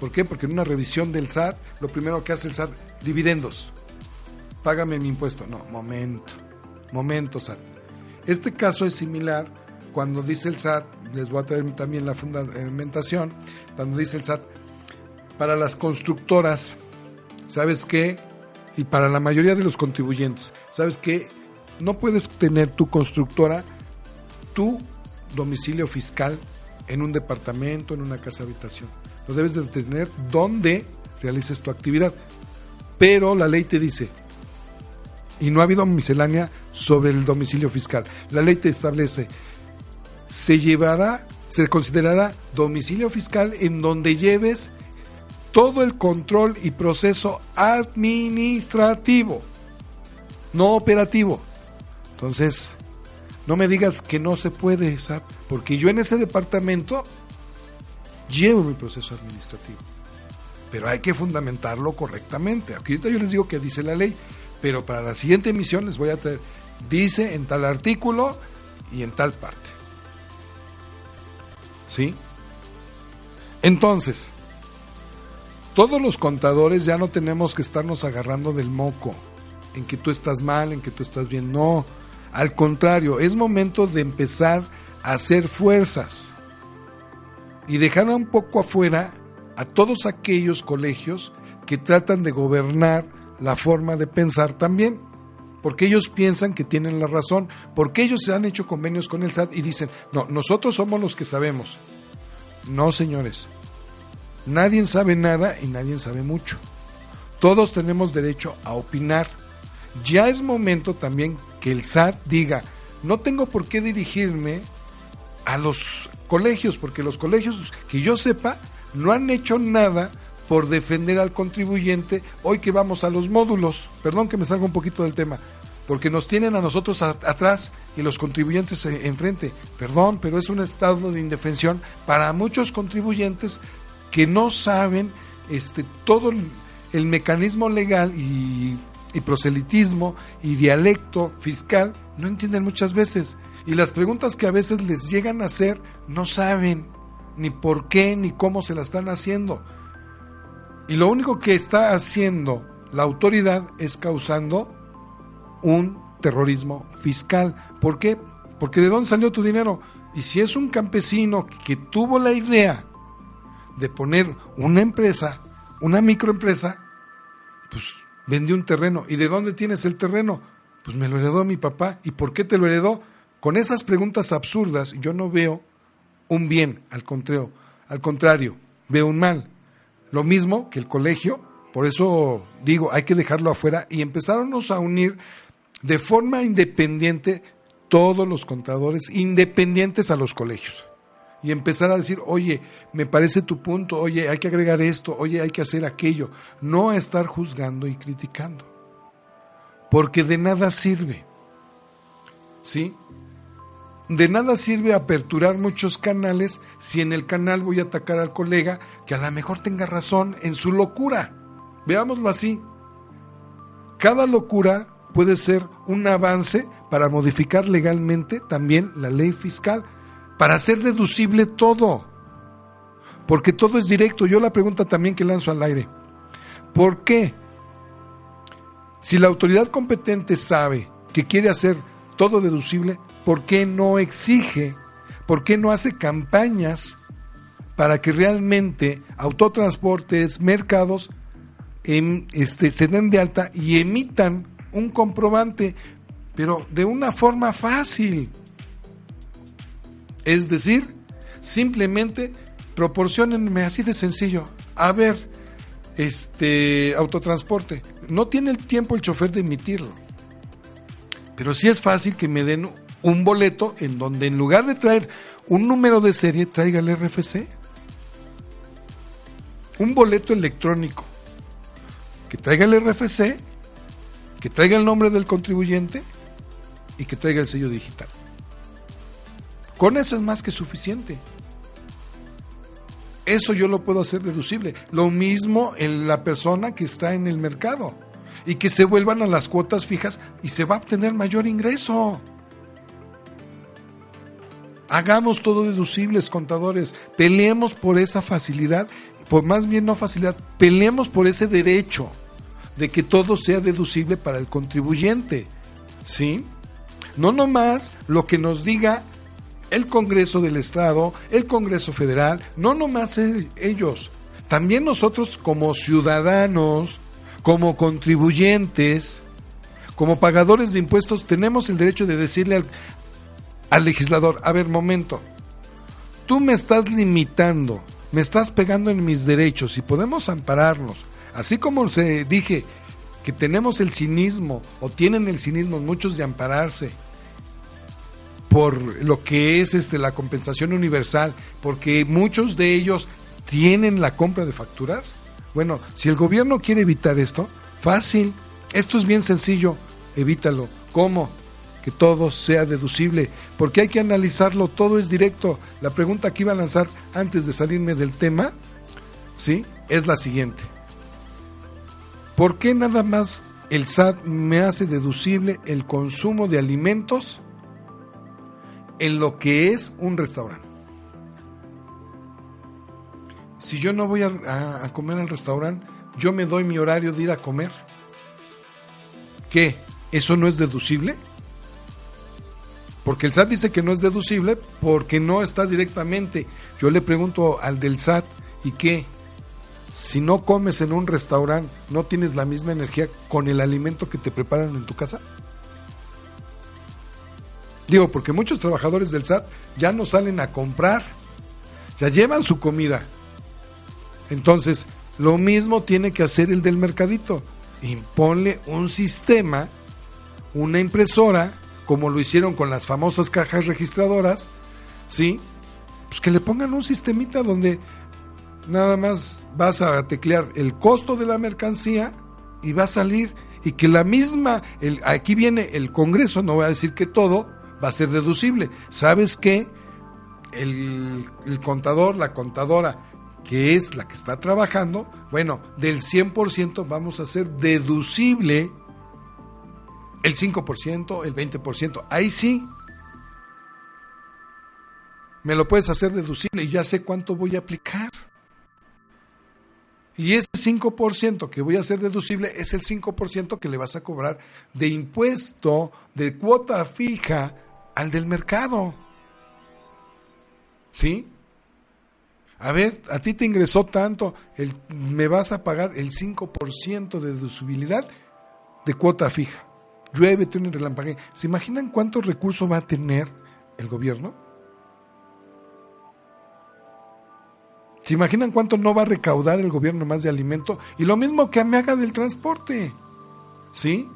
¿Por 0.00 0.10
qué? 0.10 0.24
Porque 0.24 0.46
en 0.46 0.52
una 0.52 0.64
revisión 0.64 1.12
del 1.12 1.28
SAT, 1.28 1.56
lo 1.80 1.88
primero 1.88 2.24
que 2.24 2.32
hace 2.32 2.48
el 2.48 2.54
SAT, 2.54 2.70
dividendos. 3.02 3.72
Págame 4.62 4.98
mi 4.98 5.08
impuesto. 5.08 5.46
No, 5.46 5.64
momento, 5.66 6.32
momento 6.92 7.38
SAT. 7.38 7.58
Este 8.26 8.52
caso 8.52 8.84
es 8.84 8.94
similar 8.94 9.46
cuando 9.92 10.22
dice 10.22 10.48
el 10.48 10.58
SAT, 10.58 10.86
les 11.14 11.30
voy 11.30 11.42
a 11.42 11.46
traer 11.46 11.76
también 11.76 12.06
la 12.06 12.14
fundamentación, 12.14 13.32
cuando 13.76 13.98
dice 13.98 14.16
el 14.16 14.24
SAT, 14.24 14.42
para 15.38 15.56
las 15.56 15.76
constructoras, 15.76 16.74
¿sabes 17.48 17.84
qué? 17.84 18.18
Y 18.76 18.84
para 18.84 19.08
la 19.08 19.20
mayoría 19.20 19.54
de 19.54 19.64
los 19.64 19.76
contribuyentes, 19.76 20.52
¿sabes 20.70 20.98
qué? 20.98 21.28
No 21.78 21.98
puedes 21.98 22.28
tener 22.28 22.70
tu 22.70 22.88
constructora, 22.88 23.64
tu 24.54 24.78
domicilio 25.34 25.86
fiscal 25.86 26.38
en 26.88 27.02
un 27.02 27.12
departamento, 27.12 27.94
en 27.94 28.02
una 28.02 28.18
casa 28.18 28.42
habitación. 28.42 28.88
Lo 29.26 29.34
debes 29.34 29.54
de 29.54 29.62
tener 29.62 30.08
donde 30.30 30.84
realices 31.20 31.60
tu 31.60 31.70
actividad. 31.70 32.14
Pero 32.98 33.34
la 33.34 33.48
ley 33.48 33.64
te 33.64 33.78
dice, 33.78 34.08
y 35.40 35.50
no 35.50 35.60
ha 35.60 35.64
habido 35.64 35.86
miscelánea 35.86 36.50
sobre 36.70 37.10
el 37.10 37.24
domicilio 37.24 37.68
fiscal, 37.68 38.04
la 38.30 38.42
ley 38.42 38.56
te 38.56 38.68
establece, 38.68 39.28
se 40.26 40.58
llevará 40.58 41.26
se 41.52 41.68
considerará 41.68 42.32
domicilio 42.54 43.10
fiscal 43.10 43.52
en 43.60 43.82
donde 43.82 44.16
lleves 44.16 44.70
todo 45.50 45.82
el 45.82 45.98
control 45.98 46.56
y 46.62 46.70
proceso 46.70 47.42
administrativo, 47.56 49.42
no 50.54 50.74
operativo. 50.74 51.42
Entonces, 52.14 52.70
no 53.46 53.56
me 53.56 53.68
digas 53.68 54.02
que 54.02 54.18
no 54.18 54.36
se 54.36 54.50
puede, 54.50 54.98
SAT, 54.98 55.22
porque 55.48 55.76
yo 55.76 55.88
en 55.88 55.98
ese 55.98 56.16
departamento 56.16 57.04
llevo 58.28 58.62
mi 58.62 58.74
proceso 58.74 59.14
administrativo. 59.14 59.78
Pero 60.70 60.88
hay 60.88 61.00
que 61.00 61.12
fundamentarlo 61.12 61.92
correctamente. 61.92 62.74
Aquí 62.74 62.92
ahorita 62.92 63.10
yo 63.10 63.18
les 63.18 63.30
digo 63.30 63.48
que 63.48 63.58
dice 63.58 63.82
la 63.82 63.94
ley, 63.94 64.14
pero 64.60 64.86
para 64.86 65.02
la 65.02 65.14
siguiente 65.14 65.50
emisión 65.50 65.86
les 65.86 65.98
voy 65.98 66.10
a 66.10 66.16
traer, 66.16 66.40
dice 66.88 67.34
en 67.34 67.46
tal 67.46 67.64
artículo 67.64 68.38
y 68.92 69.02
en 69.02 69.10
tal 69.10 69.32
parte. 69.32 69.58
¿Sí? 71.88 72.14
Entonces, 73.60 74.28
todos 75.74 76.00
los 76.00 76.16
contadores 76.16 76.84
ya 76.84 76.96
no 76.96 77.08
tenemos 77.08 77.54
que 77.54 77.62
estarnos 77.62 78.04
agarrando 78.04 78.52
del 78.52 78.70
moco, 78.70 79.14
en 79.74 79.84
que 79.84 79.96
tú 79.96 80.10
estás 80.10 80.42
mal, 80.42 80.72
en 80.72 80.80
que 80.80 80.90
tú 80.90 81.02
estás 81.02 81.28
bien. 81.28 81.52
No, 81.52 81.84
al 82.32 82.54
contrario, 82.54 83.20
es 83.20 83.36
momento 83.36 83.86
de 83.86 84.00
empezar 84.00 84.62
a 85.02 85.12
hacer 85.12 85.48
fuerzas 85.48 86.32
y 87.68 87.78
dejar 87.78 88.08
un 88.08 88.26
poco 88.26 88.60
afuera 88.60 89.12
a 89.56 89.64
todos 89.64 90.06
aquellos 90.06 90.62
colegios 90.62 91.32
que 91.66 91.78
tratan 91.78 92.22
de 92.22 92.30
gobernar 92.30 93.06
la 93.38 93.56
forma 93.56 93.96
de 93.96 94.06
pensar 94.06 94.54
también. 94.54 95.00
Porque 95.62 95.86
ellos 95.86 96.08
piensan 96.08 96.54
que 96.54 96.64
tienen 96.64 96.98
la 96.98 97.06
razón, 97.06 97.48
porque 97.76 98.02
ellos 98.02 98.22
se 98.24 98.34
han 98.34 98.44
hecho 98.44 98.66
convenios 98.66 99.06
con 99.06 99.22
el 99.22 99.32
SAT 99.32 99.54
y 99.54 99.62
dicen, 99.62 99.90
no, 100.12 100.26
nosotros 100.28 100.74
somos 100.74 101.00
los 101.00 101.14
que 101.14 101.24
sabemos. 101.24 101.76
No, 102.68 102.90
señores, 102.90 103.46
nadie 104.44 104.84
sabe 104.86 105.14
nada 105.14 105.56
y 105.62 105.68
nadie 105.68 106.00
sabe 106.00 106.22
mucho. 106.22 106.56
Todos 107.38 107.72
tenemos 107.72 108.12
derecho 108.12 108.56
a 108.64 108.72
opinar. 108.72 109.28
Ya 110.04 110.28
es 110.28 110.42
momento 110.42 110.94
también 110.94 111.36
que 111.62 111.72
el 111.72 111.84
SAT 111.84 112.16
diga, 112.26 112.62
no 113.02 113.20
tengo 113.20 113.46
por 113.46 113.64
qué 113.64 113.80
dirigirme 113.80 114.60
a 115.46 115.56
los 115.56 116.10
colegios, 116.28 116.76
porque 116.76 117.02
los 117.02 117.16
colegios, 117.16 117.72
que 117.88 118.02
yo 118.02 118.18
sepa, 118.18 118.58
no 118.92 119.12
han 119.12 119.30
hecho 119.30 119.58
nada 119.58 120.10
por 120.48 120.68
defender 120.68 121.18
al 121.18 121.32
contribuyente 121.32 122.22
hoy 122.42 122.58
que 122.58 122.72
vamos 122.72 123.04
a 123.04 123.10
los 123.10 123.30
módulos. 123.30 123.84
Perdón 124.02 124.28
que 124.28 124.36
me 124.36 124.44
salga 124.44 124.64
un 124.64 124.72
poquito 124.72 125.02
del 125.02 125.14
tema, 125.14 125.38
porque 125.86 126.10
nos 126.10 126.28
tienen 126.28 126.56
a 126.56 126.60
nosotros 126.60 127.00
atrás 127.02 127.72
y 127.96 128.02
los 128.02 128.18
contribuyentes 128.18 128.84
enfrente. 128.84 129.52
Perdón, 129.78 130.18
pero 130.20 130.38
es 130.38 130.48
un 130.48 130.60
estado 130.60 131.12
de 131.12 131.20
indefensión 131.20 131.80
para 132.06 132.32
muchos 132.32 132.72
contribuyentes 132.72 133.60
que 134.10 134.26
no 134.26 134.50
saben 134.50 135.10
este 135.50 135.84
todo 136.04 136.30
el, 136.92 137.06
mecanismo 137.06 137.68
legal 137.68 138.14
y, 138.14 138.76
y 139.12 139.20
proselitismo 139.20 140.14
y 140.42 140.56
dialecto 140.56 141.32
fiscal, 141.38 141.92
no 142.18 142.28
entienden 142.28 142.64
muchas 142.64 142.94
veces. 142.94 143.36
Y 143.66 143.74
las 143.74 143.92
preguntas 143.92 144.36
que 144.36 144.46
a 144.46 144.50
veces 144.50 144.82
les 144.82 145.08
llegan 145.10 145.42
a 145.42 145.46
hacer 145.46 145.80
no 146.08 146.26
saben 146.26 146.88
ni 147.36 147.50
por 147.50 147.88
qué 147.88 148.16
ni 148.16 148.32
cómo 148.32 148.62
se 148.62 148.74
la 148.74 148.82
están 148.82 149.08
haciendo. 149.08 149.64
Y 150.88 150.96
lo 150.96 151.08
único 151.08 151.38
que 151.38 151.54
está 151.54 151.94
haciendo 151.94 152.66
la 152.92 153.02
autoridad 153.04 153.68
es 153.78 153.96
causando 153.96 154.74
un 155.62 155.98
terrorismo 156.20 156.86
fiscal. 157.00 157.54
¿Por 157.80 157.98
qué? 157.98 158.18
Porque 158.58 158.80
de 158.80 158.88
dónde 158.88 159.08
salió 159.08 159.32
tu 159.32 159.42
dinero. 159.42 159.80
Y 160.14 160.22
si 160.22 160.40
es 160.40 160.56
un 160.56 160.68
campesino 160.68 161.46
que 161.64 161.76
tuvo 161.76 162.18
la 162.18 162.32
idea 162.32 162.84
de 163.78 163.88
poner 163.88 164.34
una 164.56 164.82
empresa, 164.82 165.40
una 165.80 166.00
microempresa, 166.00 166.78
pues 167.70 167.94
vendió 168.26 168.54
un 168.54 168.64
terreno. 168.64 169.04
¿Y 169.08 169.16
de 169.16 169.28
dónde 169.28 169.52
tienes 169.52 169.84
el 169.84 169.96
terreno? 169.96 170.40
Pues 170.84 170.96
me 170.96 171.08
lo 171.08 171.18
heredó 171.18 171.44
mi 171.44 171.56
papá. 171.56 171.98
¿Y 172.02 172.12
por 172.12 172.32
qué 172.32 172.44
te 172.44 172.58
lo 172.58 172.66
heredó? 172.66 173.02
Con 173.40 173.56
esas 173.56 173.84
preguntas 173.84 174.32
absurdas 174.32 174.94
yo 175.00 175.12
no 175.12 175.30
veo 175.30 175.62
un 176.28 176.48
bien, 176.48 176.80
al 176.90 177.04
contrario, 177.04 177.50
al 177.88 178.00
contrario, 178.00 178.56
veo 178.88 179.06
un 179.06 179.18
mal. 179.18 179.50
Lo 180.10 180.24
mismo 180.24 180.70
que 180.70 180.78
el 180.78 180.86
colegio, 180.86 181.40
por 181.72 181.86
eso 181.86 182.46
digo, 182.64 182.92
hay 182.92 183.02
que 183.02 183.14
dejarlo 183.14 183.50
afuera 183.50 183.86
y 183.90 184.00
empezarnos 184.00 184.70
a 184.70 184.78
unir 184.78 185.18
de 185.82 185.98
forma 185.98 186.42
independiente 186.42 187.42
todos 187.88 188.26
los 188.26 188.46
contadores, 188.46 189.10
independientes 189.10 190.10
a 190.10 190.16
los 190.16 190.34
colegios. 190.34 190.84
Y 191.42 191.50
empezar 191.50 191.90
a 191.90 191.96
decir, 191.96 192.20
oye, 192.24 192.62
me 192.92 193.06
parece 193.06 193.42
tu 193.42 193.62
punto, 193.62 193.98
oye, 193.98 194.28
hay 194.28 194.38
que 194.38 194.48
agregar 194.48 194.80
esto, 194.80 195.16
oye, 195.18 195.40
hay 195.40 195.50
que 195.50 195.62
hacer 195.62 195.84
aquello. 195.84 196.30
No 196.60 196.92
estar 196.92 197.26
juzgando 197.26 197.86
y 197.86 197.96
criticando. 197.96 198.64
Porque 199.90 200.22
de 200.22 200.38
nada 200.38 200.70
sirve. 200.70 201.24
¿Sí? 202.62 202.94
De 204.08 204.28
nada 204.28 204.56
sirve 204.56 204.94
aperturar 204.94 205.58
muchos 205.58 205.98
canales 205.98 206.60
si 206.78 207.00
en 207.00 207.12
el 207.12 207.26
canal 207.26 207.62
voy 207.62 207.80
a 207.80 207.84
atacar 207.84 208.18
al 208.18 208.32
colega 208.32 208.78
que 209.06 209.14
a 209.14 209.18
lo 209.18 209.30
mejor 209.32 209.62
tenga 209.62 209.86
razón 209.86 210.36
en 210.42 210.54
su 210.54 210.70
locura. 210.70 211.34
Veámoslo 211.86 212.28
así. 212.28 212.60
Cada 213.98 214.26
locura 214.26 214.88
puede 215.12 215.36
ser 215.36 215.66
un 215.86 216.06
avance 216.06 216.68
para 216.90 217.08
modificar 217.08 217.68
legalmente 217.68 218.40
también 218.40 218.92
la 218.96 219.10
ley 219.10 219.32
fiscal, 219.32 219.84
para 220.38 220.54
hacer 220.54 220.82
deducible 220.82 221.46
todo. 221.46 222.06
Porque 223.26 223.52
todo 223.52 223.78
es 223.78 223.86
directo. 223.86 224.26
Yo 224.26 224.40
la 224.40 224.52
pregunta 224.52 224.84
también 224.84 225.14
que 225.14 225.24
lanzo 225.24 225.50
al 225.50 225.62
aire. 225.62 225.88
¿Por 226.74 227.04
qué? 227.04 227.34
Si 229.00 229.18
la 229.18 229.28
autoridad 229.28 229.66
competente 229.68 230.36
sabe 230.36 230.88
que 231.12 231.26
quiere 231.26 231.50
hacer 231.50 231.76
todo 232.16 232.40
deducible, 232.40 232.98
¿por 233.24 233.42
qué 233.42 233.66
no 233.66 233.98
exige, 233.98 234.74
por 235.26 235.44
qué 235.44 235.58
no 235.58 235.70
hace 235.70 235.96
campañas 235.96 236.96
para 237.76 238.00
que 238.00 238.12
realmente 238.12 239.02
autotransportes, 239.16 240.40
mercados, 240.40 241.10
em, 241.84 242.26
este, 242.32 242.70
se 242.70 242.86
den 242.86 243.10
de 243.10 243.18
alta 243.18 243.50
y 243.52 243.80
emitan 243.80 244.46
un 244.72 244.90
comprobante, 244.90 245.74
pero 246.34 246.66
de 246.70 246.84
una 246.84 247.12
forma 247.12 247.52
fácil? 247.52 248.30
Es 250.24 250.48
decir, 250.48 250.94
simplemente 251.40 252.32
proporcionenme 252.74 253.64
así 253.64 253.82
de 253.82 253.94
sencillo. 253.94 254.48
A 254.74 254.92
ver, 254.92 255.16
este 255.96 256.94
autotransporte, 256.96 257.82
no 258.08 258.28
tiene 258.28 258.50
el 258.50 258.58
tiempo 258.58 258.94
el 258.94 259.02
chofer 259.02 259.30
de 259.30 259.40
emitirlo. 259.40 259.92
Pero 261.36 261.54
sí 261.54 261.68
es 261.68 261.80
fácil 261.80 262.16
que 262.16 262.28
me 262.28 262.44
den 262.44 262.70
un 263.02 263.24
boleto 263.24 263.74
en 263.80 263.98
donde 263.98 264.26
en 264.26 264.38
lugar 264.38 264.66
de 264.66 264.74
traer 264.74 265.08
un 265.48 265.66
número 265.66 266.00
de 266.00 266.12
serie, 266.12 266.46
traiga 266.46 266.78
el 266.78 266.96
RFC. 266.96 267.46
Un 269.78 269.94
boleto 269.94 270.32
electrónico. 270.32 271.04
Que 272.28 272.36
traiga 272.36 272.64
el 272.64 272.80
RFC, 272.80 273.36
que 274.40 274.50
traiga 274.50 274.78
el 274.78 274.84
nombre 274.84 275.10
del 275.10 275.26
contribuyente 275.26 276.02
y 276.96 277.04
que 277.04 277.16
traiga 277.16 277.40
el 277.40 277.48
sello 277.48 277.68
digital. 277.68 278.08
Con 279.82 279.96
eso 279.96 280.14
es 280.14 280.22
más 280.22 280.44
que 280.44 280.52
suficiente. 280.52 281.18
Eso 283.26 283.52
yo 283.52 283.66
lo 283.66 283.82
puedo 283.82 284.00
hacer 284.00 284.22
deducible. 284.22 284.76
Lo 284.92 285.10
mismo 285.10 285.72
en 285.76 286.06
la 286.06 286.22
persona 286.22 286.72
que 286.72 286.84
está 286.84 287.14
en 287.14 287.26
el 287.26 287.36
mercado 287.36 287.92
y 288.46 288.54
que 288.54 288.68
se 288.68 288.84
vuelvan 288.84 289.22
a 289.22 289.26
las 289.26 289.48
cuotas 289.48 289.84
fijas 289.84 290.20
y 290.40 290.50
se 290.50 290.64
va 290.64 290.76
a 290.76 290.78
obtener 290.78 291.14
mayor 291.14 291.48
ingreso. 291.48 292.20
Hagamos 294.88 295.42
todo 295.42 295.64
deducibles, 295.64 296.30
contadores. 296.30 296.94
Peleemos 297.16 297.74
por 297.74 297.98
esa 297.98 298.22
facilidad, 298.22 298.86
por 299.28 299.42
más 299.42 299.68
bien 299.68 299.84
no 299.84 299.96
facilidad, 299.96 300.36
peleemos 300.58 301.08
por 301.08 301.26
ese 301.26 301.48
derecho 301.48 302.08
de 302.76 302.88
que 302.88 303.02
todo 303.02 303.36
sea 303.36 303.58
deducible 303.58 304.16
para 304.16 304.38
el 304.38 304.46
contribuyente. 304.46 305.48
¿Sí? 306.04 306.44
No 307.16 307.32
nomás 307.32 307.90
lo 308.06 308.26
que 308.26 308.38
nos 308.38 308.62
diga 308.62 309.02
el 309.72 309.86
Congreso 309.86 310.42
del 310.42 310.58
Estado, 310.58 311.14
el 311.30 311.46
Congreso 311.46 311.94
Federal, 311.94 312.44
no 312.56 312.74
nomás 312.74 313.18
ellos. 313.56 314.10
También 314.46 314.84
nosotros 314.84 315.38
como 315.42 315.72
ciudadanos, 315.72 316.98
como 317.42 317.74
contribuyentes, 317.74 319.22
como 319.96 320.20
pagadores 320.20 320.74
de 320.74 320.78
impuestos, 320.78 321.26
tenemos 321.26 321.70
el 321.70 321.78
derecho 321.78 322.06
de 322.06 322.18
decirle 322.18 322.62
al, 323.70 323.84
legislador, 323.84 324.42
a 324.44 324.52
ver, 324.52 324.68
momento, 324.68 325.22
tú 326.26 326.38
me 326.38 326.52
estás 326.52 326.90
limitando, 326.90 327.82
me 328.12 328.20
estás 328.20 328.50
pegando 328.50 328.90
en 328.90 329.02
mis 329.02 329.24
derechos 329.24 329.78
y 329.78 329.82
podemos 329.82 330.28
ampararnos. 330.28 330.98
Así 331.34 331.56
como 331.56 331.88
se 331.88 332.26
dije 332.26 332.66
que 333.24 333.32
tenemos 333.32 333.80
el 333.80 333.94
cinismo 333.94 334.60
o 334.82 334.90
tienen 334.90 335.28
el 335.28 335.38
cinismo 335.38 335.80
muchos 335.80 336.18
de 336.18 336.24
ampararse 336.24 336.90
por 338.52 339.02
lo 339.02 339.24
que 339.24 339.60
es 339.60 339.72
este 339.72 339.98
la 339.98 340.12
compensación 340.12 340.74
universal, 340.74 341.32
porque 341.62 342.04
muchos 342.04 342.56
de 342.56 342.74
ellos 342.74 343.08
tienen 343.48 344.00
la 344.00 344.14
compra 344.14 344.44
de 344.44 344.52
facturas. 344.52 345.14
Bueno, 345.54 345.80
si 345.94 346.10
el 346.10 346.16
gobierno 346.16 346.60
quiere 346.60 346.82
evitar 346.82 347.18
esto, 347.18 347.48
fácil. 347.80 348.32
Esto 348.72 348.98
es 348.98 349.06
bien 349.06 349.22
sencillo, 349.22 349.76
evítalo. 350.16 350.68
¿Cómo? 350.92 351.30
Que 351.82 351.90
todo 351.90 352.30
sea 352.30 352.64
deducible, 352.66 353.30
porque 353.56 353.80
hay 353.80 353.88
que 353.88 354.00
analizarlo, 354.00 354.68
todo 354.68 354.98
es 354.98 355.08
directo. 355.08 355.58
La 355.80 355.90
pregunta 355.90 356.32
que 356.32 356.42
iba 356.42 356.52
a 356.52 356.56
lanzar 356.56 356.88
antes 357.14 357.46
de 357.46 357.52
salirme 357.52 357.94
del 357.94 358.12
tema, 358.12 358.52
¿sí? 359.38 359.64
Es 359.88 360.06
la 360.06 360.16
siguiente. 360.16 360.62
¿Por 362.36 362.58
qué 362.58 362.74
nada 362.74 363.02
más 363.02 363.42
el 363.70 363.88
SAT 363.88 364.24
me 364.24 364.60
hace 364.60 364.86
deducible 364.86 365.58
el 365.66 365.86
consumo 365.86 366.48
de 366.48 366.58
alimentos 366.58 367.41
en 368.98 369.18
lo 369.18 369.38
que 369.38 369.72
es 369.72 369.92
un 369.98 370.16
restaurante? 370.16 370.68
Si 373.58 373.78
yo 373.78 373.92
no 373.92 374.08
voy 374.08 374.22
a, 374.22 374.84
a 374.84 374.92
comer 374.92 375.18
al 375.18 375.28
restaurante, 375.28 375.86
yo 376.18 376.32
me 376.32 376.46
doy 376.46 376.64
mi 376.64 376.78
horario 376.78 377.12
de 377.12 377.22
ir 377.22 377.30
a 377.30 377.36
comer. 377.36 377.70
¿Qué? 379.50 379.76
¿Eso 380.10 380.36
no 380.36 380.48
es 380.48 380.56
deducible? 380.56 381.14
Porque 383.04 383.26
el 383.26 383.32
SAT 383.32 383.48
dice 383.48 383.72
que 383.72 383.82
no 383.82 383.92
es 383.92 384.00
deducible 384.00 384.56
porque 384.80 385.20
no 385.20 385.42
está 385.42 385.66
directamente. 385.66 386.46
Yo 386.80 386.90
le 386.90 387.00
pregunto 387.00 387.60
al 387.60 387.80
del 387.80 387.98
SAT, 387.98 388.24
¿y 388.64 388.72
qué? 388.72 389.04
Si 389.94 390.20
no 390.20 390.44
comes 390.44 390.80
en 390.80 390.92
un 390.92 391.06
restaurante, 391.06 391.68
¿no 391.90 392.04
tienes 392.04 392.34
la 392.34 392.44
misma 392.44 392.72
energía 392.72 393.08
con 393.28 393.48
el 393.48 393.60
alimento 393.60 394.08
que 394.08 394.18
te 394.18 394.30
preparan 394.30 394.74
en 394.74 394.86
tu 394.86 394.94
casa? 394.94 395.20
Digo, 397.88 398.08
porque 398.08 398.32
muchos 398.32 398.60
trabajadores 398.60 399.10
del 399.10 399.24
SAT 399.24 399.46
ya 399.76 399.92
no 399.92 400.06
salen 400.06 400.40
a 400.40 400.50
comprar, 400.50 401.04
ya 401.98 402.08
llevan 402.08 402.42
su 402.42 402.58
comida. 402.58 403.04
Entonces, 404.30 404.86
lo 405.18 405.38
mismo 405.38 405.82
tiene 405.82 406.12
que 406.12 406.22
hacer 406.22 406.50
el 406.50 406.62
del 406.62 406.76
mercadito. 406.76 407.42
Imponle 407.82 408.60
un 408.66 408.88
sistema, 408.88 409.68
una 410.54 410.80
impresora, 410.80 411.52
como 411.86 412.08
lo 412.08 412.20
hicieron 412.20 412.54
con 412.54 412.70
las 412.70 412.86
famosas 412.86 413.30
cajas 413.30 413.66
registradoras, 413.66 414.48
¿sí? 415.08 415.40
Pues 416.08 416.20
que 416.20 416.30
le 416.30 416.40
pongan 416.40 416.72
un 416.72 416.82
sistemita 416.82 417.42
donde 417.42 417.80
nada 418.68 418.96
más 418.96 419.42
vas 419.56 419.82
a 419.82 420.06
teclear 420.06 420.48
el 420.54 420.74
costo 420.74 421.16
de 421.16 421.26
la 421.26 421.38
mercancía 421.38 422.12
y 422.62 422.72
va 422.72 422.84
a 422.84 422.88
salir 422.88 423.34
y 423.64 423.72
que 423.72 423.88
la 423.88 424.04
misma, 424.04 424.62
el, 424.80 425.00
aquí 425.04 425.34
viene 425.34 425.70
el 425.72 425.92
Congreso, 425.92 426.42
no 426.42 426.54
voy 426.54 426.64
a 426.64 426.68
decir 426.68 426.94
que 426.94 427.06
todo 427.06 427.48
va 427.82 427.88
a 427.88 427.92
ser 427.92 428.08
deducible. 428.08 428.70
¿Sabes 428.90 429.36
qué? 429.36 429.68
El, 430.52 431.30
el 431.46 431.60
contador, 431.60 432.16
la 432.16 432.32
contadora, 432.34 433.12
que 433.44 433.74
es 433.74 433.94
la 433.94 434.06
que 434.06 434.14
está 434.14 434.38
trabajando, 434.38 435.10
bueno, 435.30 435.60
del 435.78 436.00
100% 436.00 436.86
vamos 436.86 437.20
a 437.20 437.24
hacer 437.24 437.50
deducible 437.50 438.70
el 440.22 440.36
5%, 440.36 441.24
el 441.24 441.34
20%. 441.34 442.06
Ahí 442.08 442.30
sí. 442.30 442.66
Me 445.42 445.56
lo 445.56 445.66
puedes 445.66 445.90
hacer 445.90 446.12
deducible 446.12 446.62
y 446.62 446.68
ya 446.68 446.84
sé 446.84 447.02
cuánto 447.02 447.34
voy 447.34 447.56
a 447.56 447.60
aplicar. 447.60 448.10
Y 450.16 450.34
ese 450.34 450.48
5% 450.52 451.50
que 451.50 451.62
voy 451.62 451.76
a 451.76 451.80
hacer 451.80 451.98
deducible 451.98 452.52
es 452.54 452.74
el 452.74 452.82
5% 452.82 453.58
que 453.58 453.68
le 453.68 453.76
vas 453.76 453.96
a 453.96 454.02
cobrar 454.02 454.38
de 454.74 454.88
impuesto, 454.88 455.90
de 456.14 456.36
cuota 456.36 456.84
fija 456.84 457.56
al 457.94 458.10
del 458.10 458.26
mercado. 458.26 458.94
¿Sí? 460.92 461.28
A 462.58 462.70
ver, 462.72 463.02
a 463.10 463.18
ti 463.18 463.34
te 463.34 463.44
ingresó 463.44 463.86
tanto, 463.86 464.34
el, 464.56 464.72
me 464.88 465.26
vas 465.26 465.50
a 465.50 465.64
pagar 465.64 465.92
el 465.96 466.10
5% 466.10 467.18
de 467.18 467.34
deducibilidad 467.34 468.06
de 468.86 468.94
cuota 468.94 469.30
fija. 469.30 469.66
Llueve, 470.14 470.46
tiene 470.46 470.70
relampague. 470.70 471.16
¿Se 471.32 471.46
imaginan 471.46 471.88
cuántos 471.88 472.24
recursos 472.24 472.70
va 472.70 472.76
a 472.76 472.86
tener 472.86 473.26
el 473.78 473.88
gobierno? 473.88 474.34
¿Se 478.02 478.14
imaginan 478.14 478.50
cuánto 478.50 478.76
no 478.76 478.94
va 478.94 479.02
a 479.02 479.06
recaudar 479.06 479.60
el 479.60 479.70
gobierno 479.70 480.04
más 480.04 480.22
de 480.22 480.28
alimento? 480.28 480.78
Y 480.98 481.04
lo 481.04 481.16
mismo 481.16 481.50
que 481.50 481.64
me 481.64 481.78
haga 481.78 481.96
del 481.96 482.12
transporte. 482.12 482.92
¿Sí? 483.72 484.08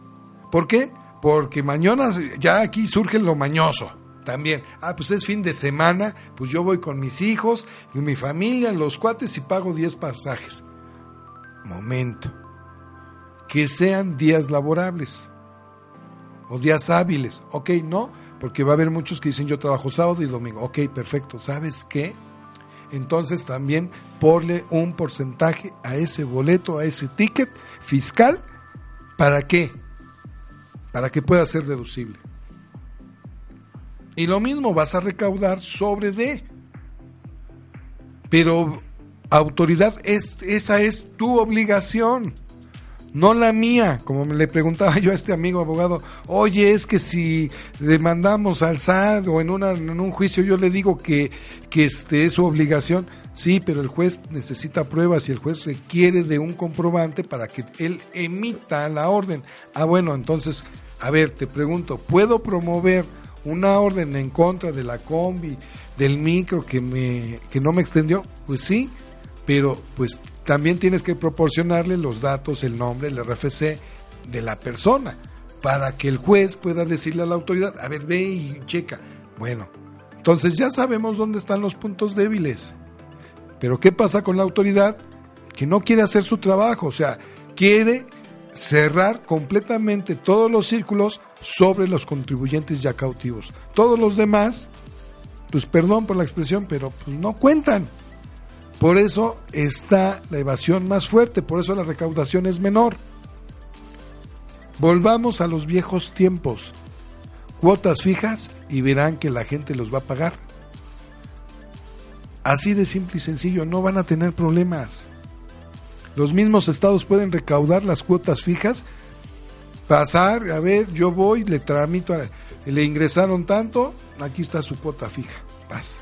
¿Por 0.51 0.67
qué? 0.67 0.93
Porque 1.27 1.65
mañana 1.65 2.09
ya 2.39 2.61
aquí 2.61 2.87
surge 2.87 3.19
lo 3.19 3.35
mañoso 3.35 3.93
también. 4.25 4.63
Ah, 4.81 4.95
pues 4.95 5.11
es 5.11 5.25
fin 5.25 5.43
de 5.43 5.55
semana, 5.55 6.15
pues 6.37 6.53
yo 6.53 6.63
voy 6.63 6.79
con 6.79 7.01
mis 7.01 7.21
hijos 7.21 7.67
y 7.95 7.99
mi 7.99 8.15
familia, 8.15 8.71
los 8.71 8.97
cuates 8.97 9.37
y 9.37 9.41
pago 9.41 9.75
10 9.75 9.97
pasajes. 9.97 10.63
Momento. 11.65 12.33
Que 13.49 13.67
sean 13.67 14.17
días 14.17 14.53
laborables 14.53 15.29
o 16.49 16.61
días 16.61 16.91
hábiles. 16.91 17.43
Ok, 17.51 17.71
no, 17.83 18.13
porque 18.39 18.63
va 18.63 18.71
a 18.71 18.75
haber 18.75 18.93
muchos 18.93 19.21
que 19.21 19.31
dicen 19.31 19.49
yo 19.49 19.59
trabajo 19.59 19.91
sábado 19.91 20.23
y 20.23 20.27
domingo. 20.27 20.61
Ok, 20.61 20.79
perfecto. 20.95 21.41
¿Sabes 21.41 21.85
qué? 21.85 22.15
Entonces 22.93 23.47
también 23.47 23.91
ponle 24.21 24.65
un 24.71 24.93
porcentaje 24.93 25.73
a 25.83 25.97
ese 25.97 26.23
boleto, 26.23 26.79
a 26.79 26.85
ese 26.85 27.09
ticket 27.09 27.51
fiscal. 27.81 28.45
¿Para 29.17 29.43
qué? 29.43 29.73
Para 30.97 31.11
que 31.11 31.21
pueda 31.21 31.45
ser 31.45 31.67
deducible. 31.67 32.19
Y 34.15 34.27
lo 34.27 34.41
mismo 34.41 34.73
vas 34.73 34.95
a 34.95 35.01
recaudar 35.01 35.61
sobre 35.61 36.11
de. 36.11 36.43
Pero 38.31 38.83
autoridad, 39.29 39.95
es, 40.05 40.39
esa 40.41 40.81
es 40.81 41.05
tu 41.19 41.39
obligación, 41.39 42.35
no 43.13 43.35
la 43.35 43.53
mía. 43.53 44.01
Como 44.05 44.25
le 44.25 44.49
preguntaba 44.49 44.99
yo 45.03 45.11
a 45.11 45.15
este 45.15 45.35
amigo 45.35 45.61
abogado, 45.61 46.03
oye, 46.29 46.71
es 46.71 46.87
que 46.87 46.99
si 46.99 47.51
demandamos 47.79 48.63
al 48.63 48.79
SAT 48.79 49.29
o 49.29 49.43
en, 49.43 49.51
una, 49.51 49.73
en 49.73 50.01
un 50.01 50.11
juicio 50.11 50.43
yo 50.45 50.57
le 50.57 50.71
digo 50.71 50.97
que, 50.97 51.31
que 51.69 51.85
este 51.85 52.25
es 52.25 52.33
su 52.33 52.47
obligación. 52.47 53.07
Sí, 53.37 53.61
pero 53.61 53.83
el 53.83 53.89
juez 53.89 54.23
necesita 54.31 54.89
pruebas 54.89 55.29
y 55.29 55.33
el 55.33 55.39
juez 55.39 55.67
requiere 55.67 56.23
de 56.23 56.39
un 56.39 56.55
comprobante 56.55 57.23
para 57.23 57.47
que 57.47 57.67
él 57.79 58.01
emita 58.15 58.89
la 58.89 59.11
orden. 59.11 59.43
Ah, 59.75 59.85
bueno, 59.85 60.15
entonces, 60.15 60.65
a 61.01 61.11
ver, 61.11 61.31
te 61.31 61.47
pregunto, 61.47 61.99
¿puedo 61.99 62.43
promover 62.43 63.05
una 63.47 63.79
orden 63.79 64.17
en 64.17 64.31
contra 64.31 64.73
de 64.73 64.83
la 64.83 64.99
combi, 64.99 65.57
del 65.97 66.19
micro 66.19 66.67
que, 66.67 66.81
me, 66.81 67.41
que 67.51 67.61
no 67.61 67.73
me 67.73 67.81
extendió, 67.81 68.23
pues 68.47 68.63
sí, 68.63 68.91
pero 69.47 69.79
pues 69.97 70.21
también 70.45 70.79
tienes 70.79 71.03
que 71.03 71.15
proporcionarle 71.15 71.97
los 71.97 72.21
datos, 72.21 72.65
el 72.65 72.77
nombre, 72.77 73.09
el 73.09 73.25
RFC 73.25 73.79
de 74.29 74.43
la 74.43 74.59
persona, 74.59 75.17
para 75.63 75.97
que 75.97 76.09
el 76.09 76.19
juez 76.19 76.57
pueda 76.57 76.85
decirle 76.85 77.23
a 77.23 77.27
la 77.27 77.37
autoridad, 77.37 77.79
a 77.81 77.89
ver, 77.89 78.05
ve 78.05 78.21
y 78.23 78.61
checa. 78.67 79.01
Bueno, 79.39 79.69
entonces 80.17 80.57
ya 80.57 80.71
sabemos 80.71 81.17
dónde 81.17 81.39
están 81.39 81.61
los 81.61 81.75
puntos 81.75 82.15
débiles. 82.17 82.75
Pero 83.61 83.79
¿qué 83.79 83.93
pasa 83.93 84.23
con 84.23 84.37
la 84.37 84.43
autoridad 84.43 84.99
que 85.55 85.67
no 85.67 85.81
quiere 85.81 86.03
hacer 86.03 86.25
su 86.25 86.39
trabajo? 86.39 86.89
O 86.89 86.93
sea, 86.93 87.19
quiere 87.55 88.07
cerrar 88.57 89.25
completamente 89.25 90.17
todos 90.17 90.51
los 90.51 90.67
círculos 90.67 91.21
sobre 91.41 91.87
los 91.87 92.07
contribuyentes 92.07 92.83
ya 92.83 92.95
cautivos. 92.95 93.53
Todos 93.75 93.99
los 93.99 94.17
demás, 94.17 94.69
pues 95.51 95.67
perdón 95.67 96.07
por 96.07 96.17
la 96.17 96.25
expresión, 96.25 96.67
pero 96.69 96.91
pues 97.05 97.17
no 97.17 97.35
cuentan. 97.35 97.87
Por 98.79 98.99
eso 98.99 99.37
está 99.53 100.21
la 100.31 100.39
evasión 100.39 100.89
más 100.89 101.09
fuerte, 101.09 101.43
por 101.43 101.61
eso 101.61 101.75
la 101.75 101.83
recaudación 101.83 102.47
es 102.47 102.61
menor. 102.61 102.97
Volvamos 104.79 105.41
a 105.41 105.47
los 105.47 105.67
viejos 105.67 106.13
tiempos. 106.13 106.73
Cuotas 107.61 108.03
fijas 108.03 108.51
y 108.69 108.83
verán 108.83 109.17
que 109.17 109.31
la 109.31 109.45
gente 109.45 109.75
los 109.75 109.93
va 109.93 109.99
a 109.99 110.03
pagar. 110.03 110.35
Así 112.45 112.75
de 112.75 112.85
simple 112.85 113.17
y 113.17 113.21
sencillo, 113.21 113.65
no 113.65 113.81
van 113.81 113.97
a 113.99 114.05
tener 114.05 114.33
problemas. 114.33 115.05
Los 116.17 116.33
mismos 116.33 116.69
estados 116.69 117.05
pueden 117.05 117.31
recaudar 117.31 117.85
las 117.85 118.03
cuotas 118.03 118.43
fijas, 118.43 118.85
pasar, 119.87 120.51
a 120.51 120.59
ver, 120.61 120.91
yo 120.95 121.13
voy, 121.13 121.45
le 121.45 121.59
tramito, 121.59 122.17
le 122.65 122.83
ingresaron 122.83 123.45
tanto, 123.45 123.95
aquí 124.19 124.41
está 124.41 124.63
su 124.63 124.77
cuota 124.77 125.11
fija, 125.11 125.43
pasa. 125.69 125.99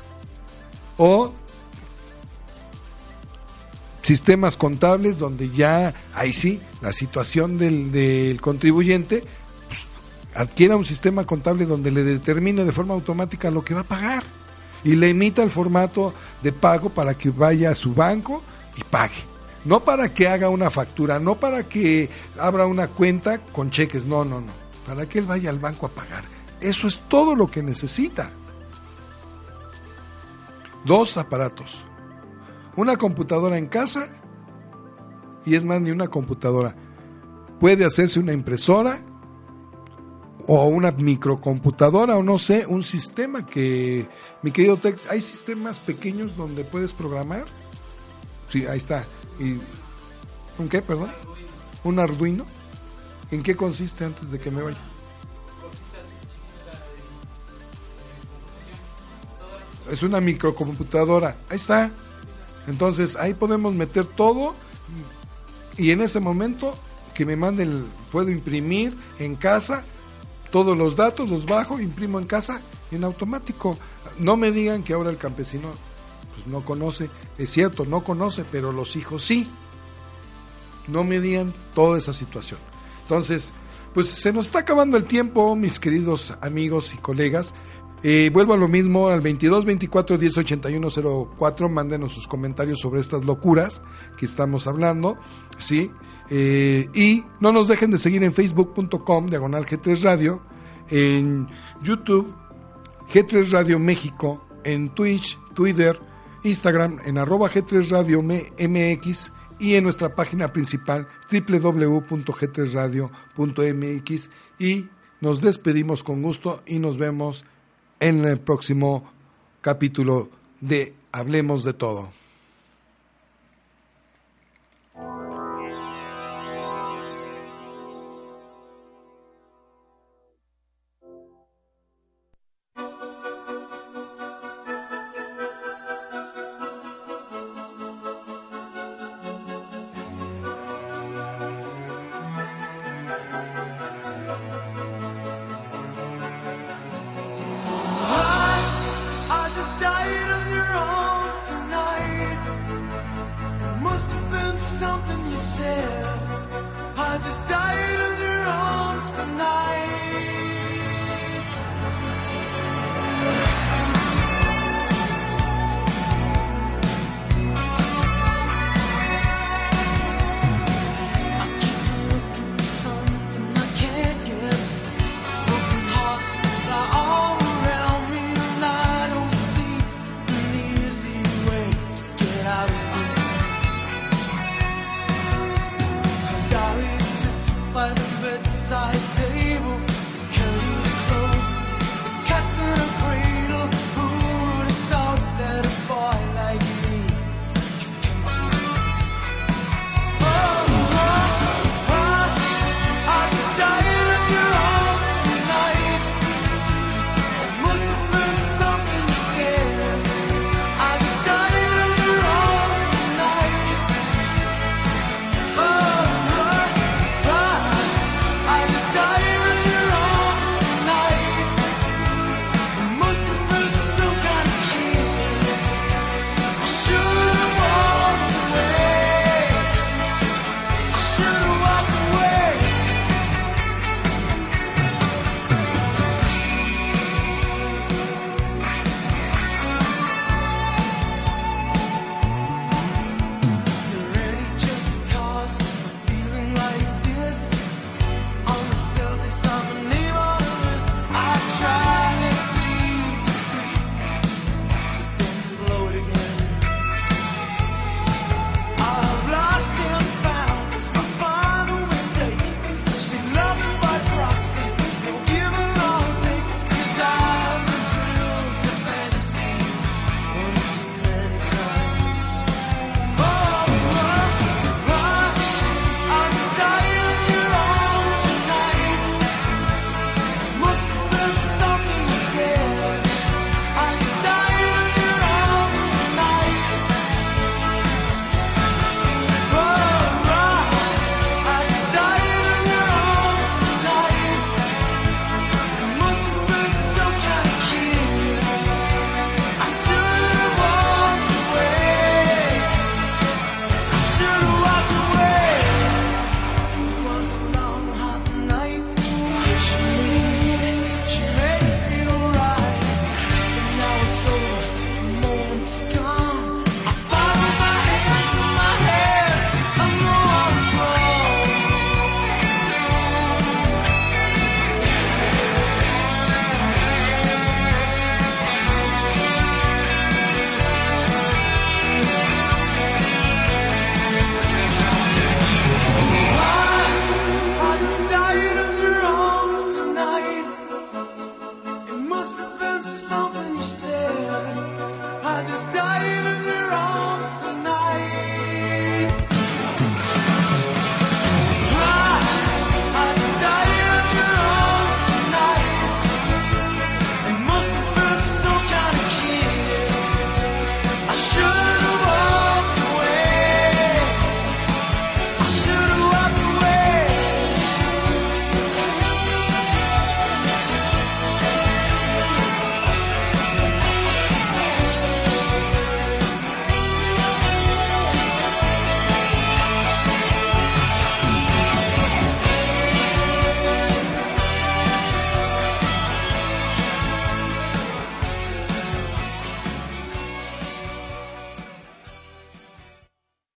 O 0.95 1.33
sistemas 4.03 4.55
contables 4.55 5.19
donde 5.19 5.49
ya, 5.49 5.93
ahí 6.13 6.31
sí, 6.31 6.61
la 6.81 6.93
situación 6.93 7.57
del, 7.57 7.91
del 7.91 8.39
contribuyente 8.39 9.21
pues, 9.67 9.79
adquiera 10.33 10.77
un 10.77 10.85
sistema 10.85 11.25
contable 11.25 11.65
donde 11.65 11.91
le 11.91 12.03
determine 12.03 12.63
de 12.63 12.71
forma 12.71 12.93
automática 12.93 13.51
lo 13.51 13.65
que 13.65 13.73
va 13.73 13.81
a 13.81 13.83
pagar 13.83 14.23
y 14.85 14.95
le 14.95 15.09
emita 15.09 15.43
el 15.43 15.51
formato 15.51 16.13
de 16.41 16.53
pago 16.53 16.89
para 16.89 17.15
que 17.15 17.31
vaya 17.31 17.71
a 17.71 17.75
su 17.75 17.93
banco 17.93 18.41
y 18.77 18.83
pague 18.83 19.34
no 19.65 19.81
para 19.81 20.13
que 20.13 20.27
haga 20.27 20.49
una 20.49 20.69
factura, 20.69 21.19
no 21.19 21.35
para 21.35 21.63
que 21.67 22.09
abra 22.39 22.67
una 22.67 22.87
cuenta 22.87 23.39
con 23.39 23.71
cheques, 23.71 24.05
no, 24.05 24.23
no, 24.23 24.41
no, 24.41 24.53
para 24.85 25.07
que 25.09 25.19
él 25.19 25.25
vaya 25.25 25.49
al 25.49 25.59
banco 25.59 25.87
a 25.87 25.89
pagar. 25.89 26.23
Eso 26.61 26.87
es 26.87 26.99
todo 27.09 27.35
lo 27.35 27.49
que 27.49 27.61
necesita. 27.61 28.29
Dos 30.85 31.17
aparatos. 31.17 31.81
Una 32.75 32.95
computadora 32.95 33.57
en 33.57 33.67
casa 33.67 34.09
y 35.45 35.55
es 35.55 35.65
más 35.65 35.81
ni 35.81 35.91
una 35.91 36.07
computadora. 36.07 36.75
Puede 37.59 37.85
hacerse 37.85 38.19
una 38.19 38.33
impresora 38.33 39.01
o 40.47 40.65
una 40.65 40.91
microcomputadora 40.91 42.17
o 42.17 42.23
no 42.23 42.37
sé, 42.37 42.65
un 42.67 42.83
sistema 42.83 43.45
que, 43.45 44.07
mi 44.43 44.51
querido 44.51 44.77
Tech, 44.77 44.97
hay 45.09 45.21
sistemas 45.21 45.79
pequeños 45.79 46.35
donde 46.35 46.63
puedes 46.63 46.93
programar. 46.93 47.45
Sí, 48.49 48.65
ahí 48.65 48.77
está. 48.77 49.05
¿Y, 49.39 49.59
¿Un 50.57 50.69
qué, 50.69 50.81
perdón? 50.81 51.11
¿Un 51.83 51.99
Arduino? 51.99 52.45
¿En 53.31 53.43
qué 53.43 53.55
consiste 53.55 54.05
antes 54.05 54.31
de 54.31 54.39
que 54.39 54.51
me 54.51 54.61
vaya? 54.61 54.77
Es 59.91 60.03
una 60.03 60.19
microcomputadora. 60.19 61.35
Ahí 61.49 61.57
está. 61.57 61.91
Entonces 62.67 63.15
ahí 63.15 63.33
podemos 63.33 63.75
meter 63.75 64.05
todo 64.05 64.55
y 65.77 65.91
en 65.91 66.01
ese 66.01 66.19
momento 66.19 66.75
que 67.13 67.25
me 67.25 67.35
manden, 67.35 67.85
puedo 68.11 68.29
imprimir 68.29 68.95
en 69.19 69.35
casa 69.35 69.83
todos 70.51 70.77
los 70.77 70.95
datos, 70.95 71.29
los 71.29 71.45
bajo, 71.45 71.79
imprimo 71.79 72.19
en 72.19 72.25
casa 72.25 72.61
en 72.91 73.03
automático. 73.03 73.77
No 74.19 74.37
me 74.37 74.51
digan 74.51 74.83
que 74.83 74.93
ahora 74.93 75.09
el 75.09 75.17
campesino 75.17 75.69
pues, 76.35 76.47
no 76.47 76.61
conoce, 76.61 77.09
es 77.37 77.49
cierto, 77.49 77.85
no 77.85 78.03
conoce, 78.03 78.45
pero 78.51 78.71
los 78.71 78.95
hijos 78.95 79.23
sí. 79.23 79.47
No 80.87 81.03
me 81.03 81.19
digan 81.19 81.51
toda 81.73 81.97
esa 81.97 82.13
situación. 82.13 82.59
Entonces, 83.01 83.53
pues 83.93 84.07
se 84.09 84.31
nos 84.33 84.47
está 84.47 84.59
acabando 84.59 84.97
el 84.97 85.05
tiempo, 85.05 85.55
mis 85.55 85.79
queridos 85.79 86.33
amigos 86.41 86.93
y 86.93 86.97
colegas. 86.97 87.55
Eh, 88.03 88.29
vuelvo 88.31 88.53
a 88.53 88.57
lo 88.57 88.67
mismo, 88.67 89.07
al 89.09 89.21
22 89.21 89.65
24 89.65 90.17
10 90.17 90.37
81 90.37 90.87
04, 91.37 91.69
mándenos 91.69 92.11
sus 92.11 92.27
comentarios 92.27 92.79
sobre 92.79 93.01
estas 93.01 93.25
locuras 93.25 93.81
que 94.17 94.25
estamos 94.25 94.67
hablando, 94.67 95.17
¿sí? 95.57 95.89
Eh, 96.29 96.87
y 96.93 97.23
no 97.39 97.51
nos 97.51 97.67
dejen 97.67 97.91
de 97.91 97.97
seguir 97.97 98.23
en 98.23 98.33
facebook.com, 98.33 99.27
diagonal 99.27 99.65
G3 99.65 100.01
Radio, 100.01 100.41
en 100.89 101.47
YouTube, 101.81 102.31
G3 103.11 103.49
Radio 103.49 103.79
México, 103.79 104.45
en 104.63 104.89
Twitch, 104.89 105.39
Twitter, 105.53 105.99
Instagram, 106.45 106.99
en 107.05 107.17
arroba 107.17 107.49
G3 107.49 107.89
Radio 107.89 108.21
MX 108.21 109.31
y 109.59 109.75
en 109.75 109.83
nuestra 109.83 110.15
página 110.15 110.53
principal 110.53 111.09
www.g3radio.mx 111.31 114.29
y 114.59 114.85
nos 115.21 115.39
despedimos 115.41 116.03
con 116.03 116.21
gusto 116.21 116.61
y 116.67 116.77
nos 116.79 116.99
vemos 116.99 117.45
en 117.99 118.23
el 118.25 118.39
próximo 118.39 119.11
capítulo 119.61 120.29
de 120.61 120.93
Hablemos 121.11 121.63
de 121.63 121.73
todo. 121.73 122.11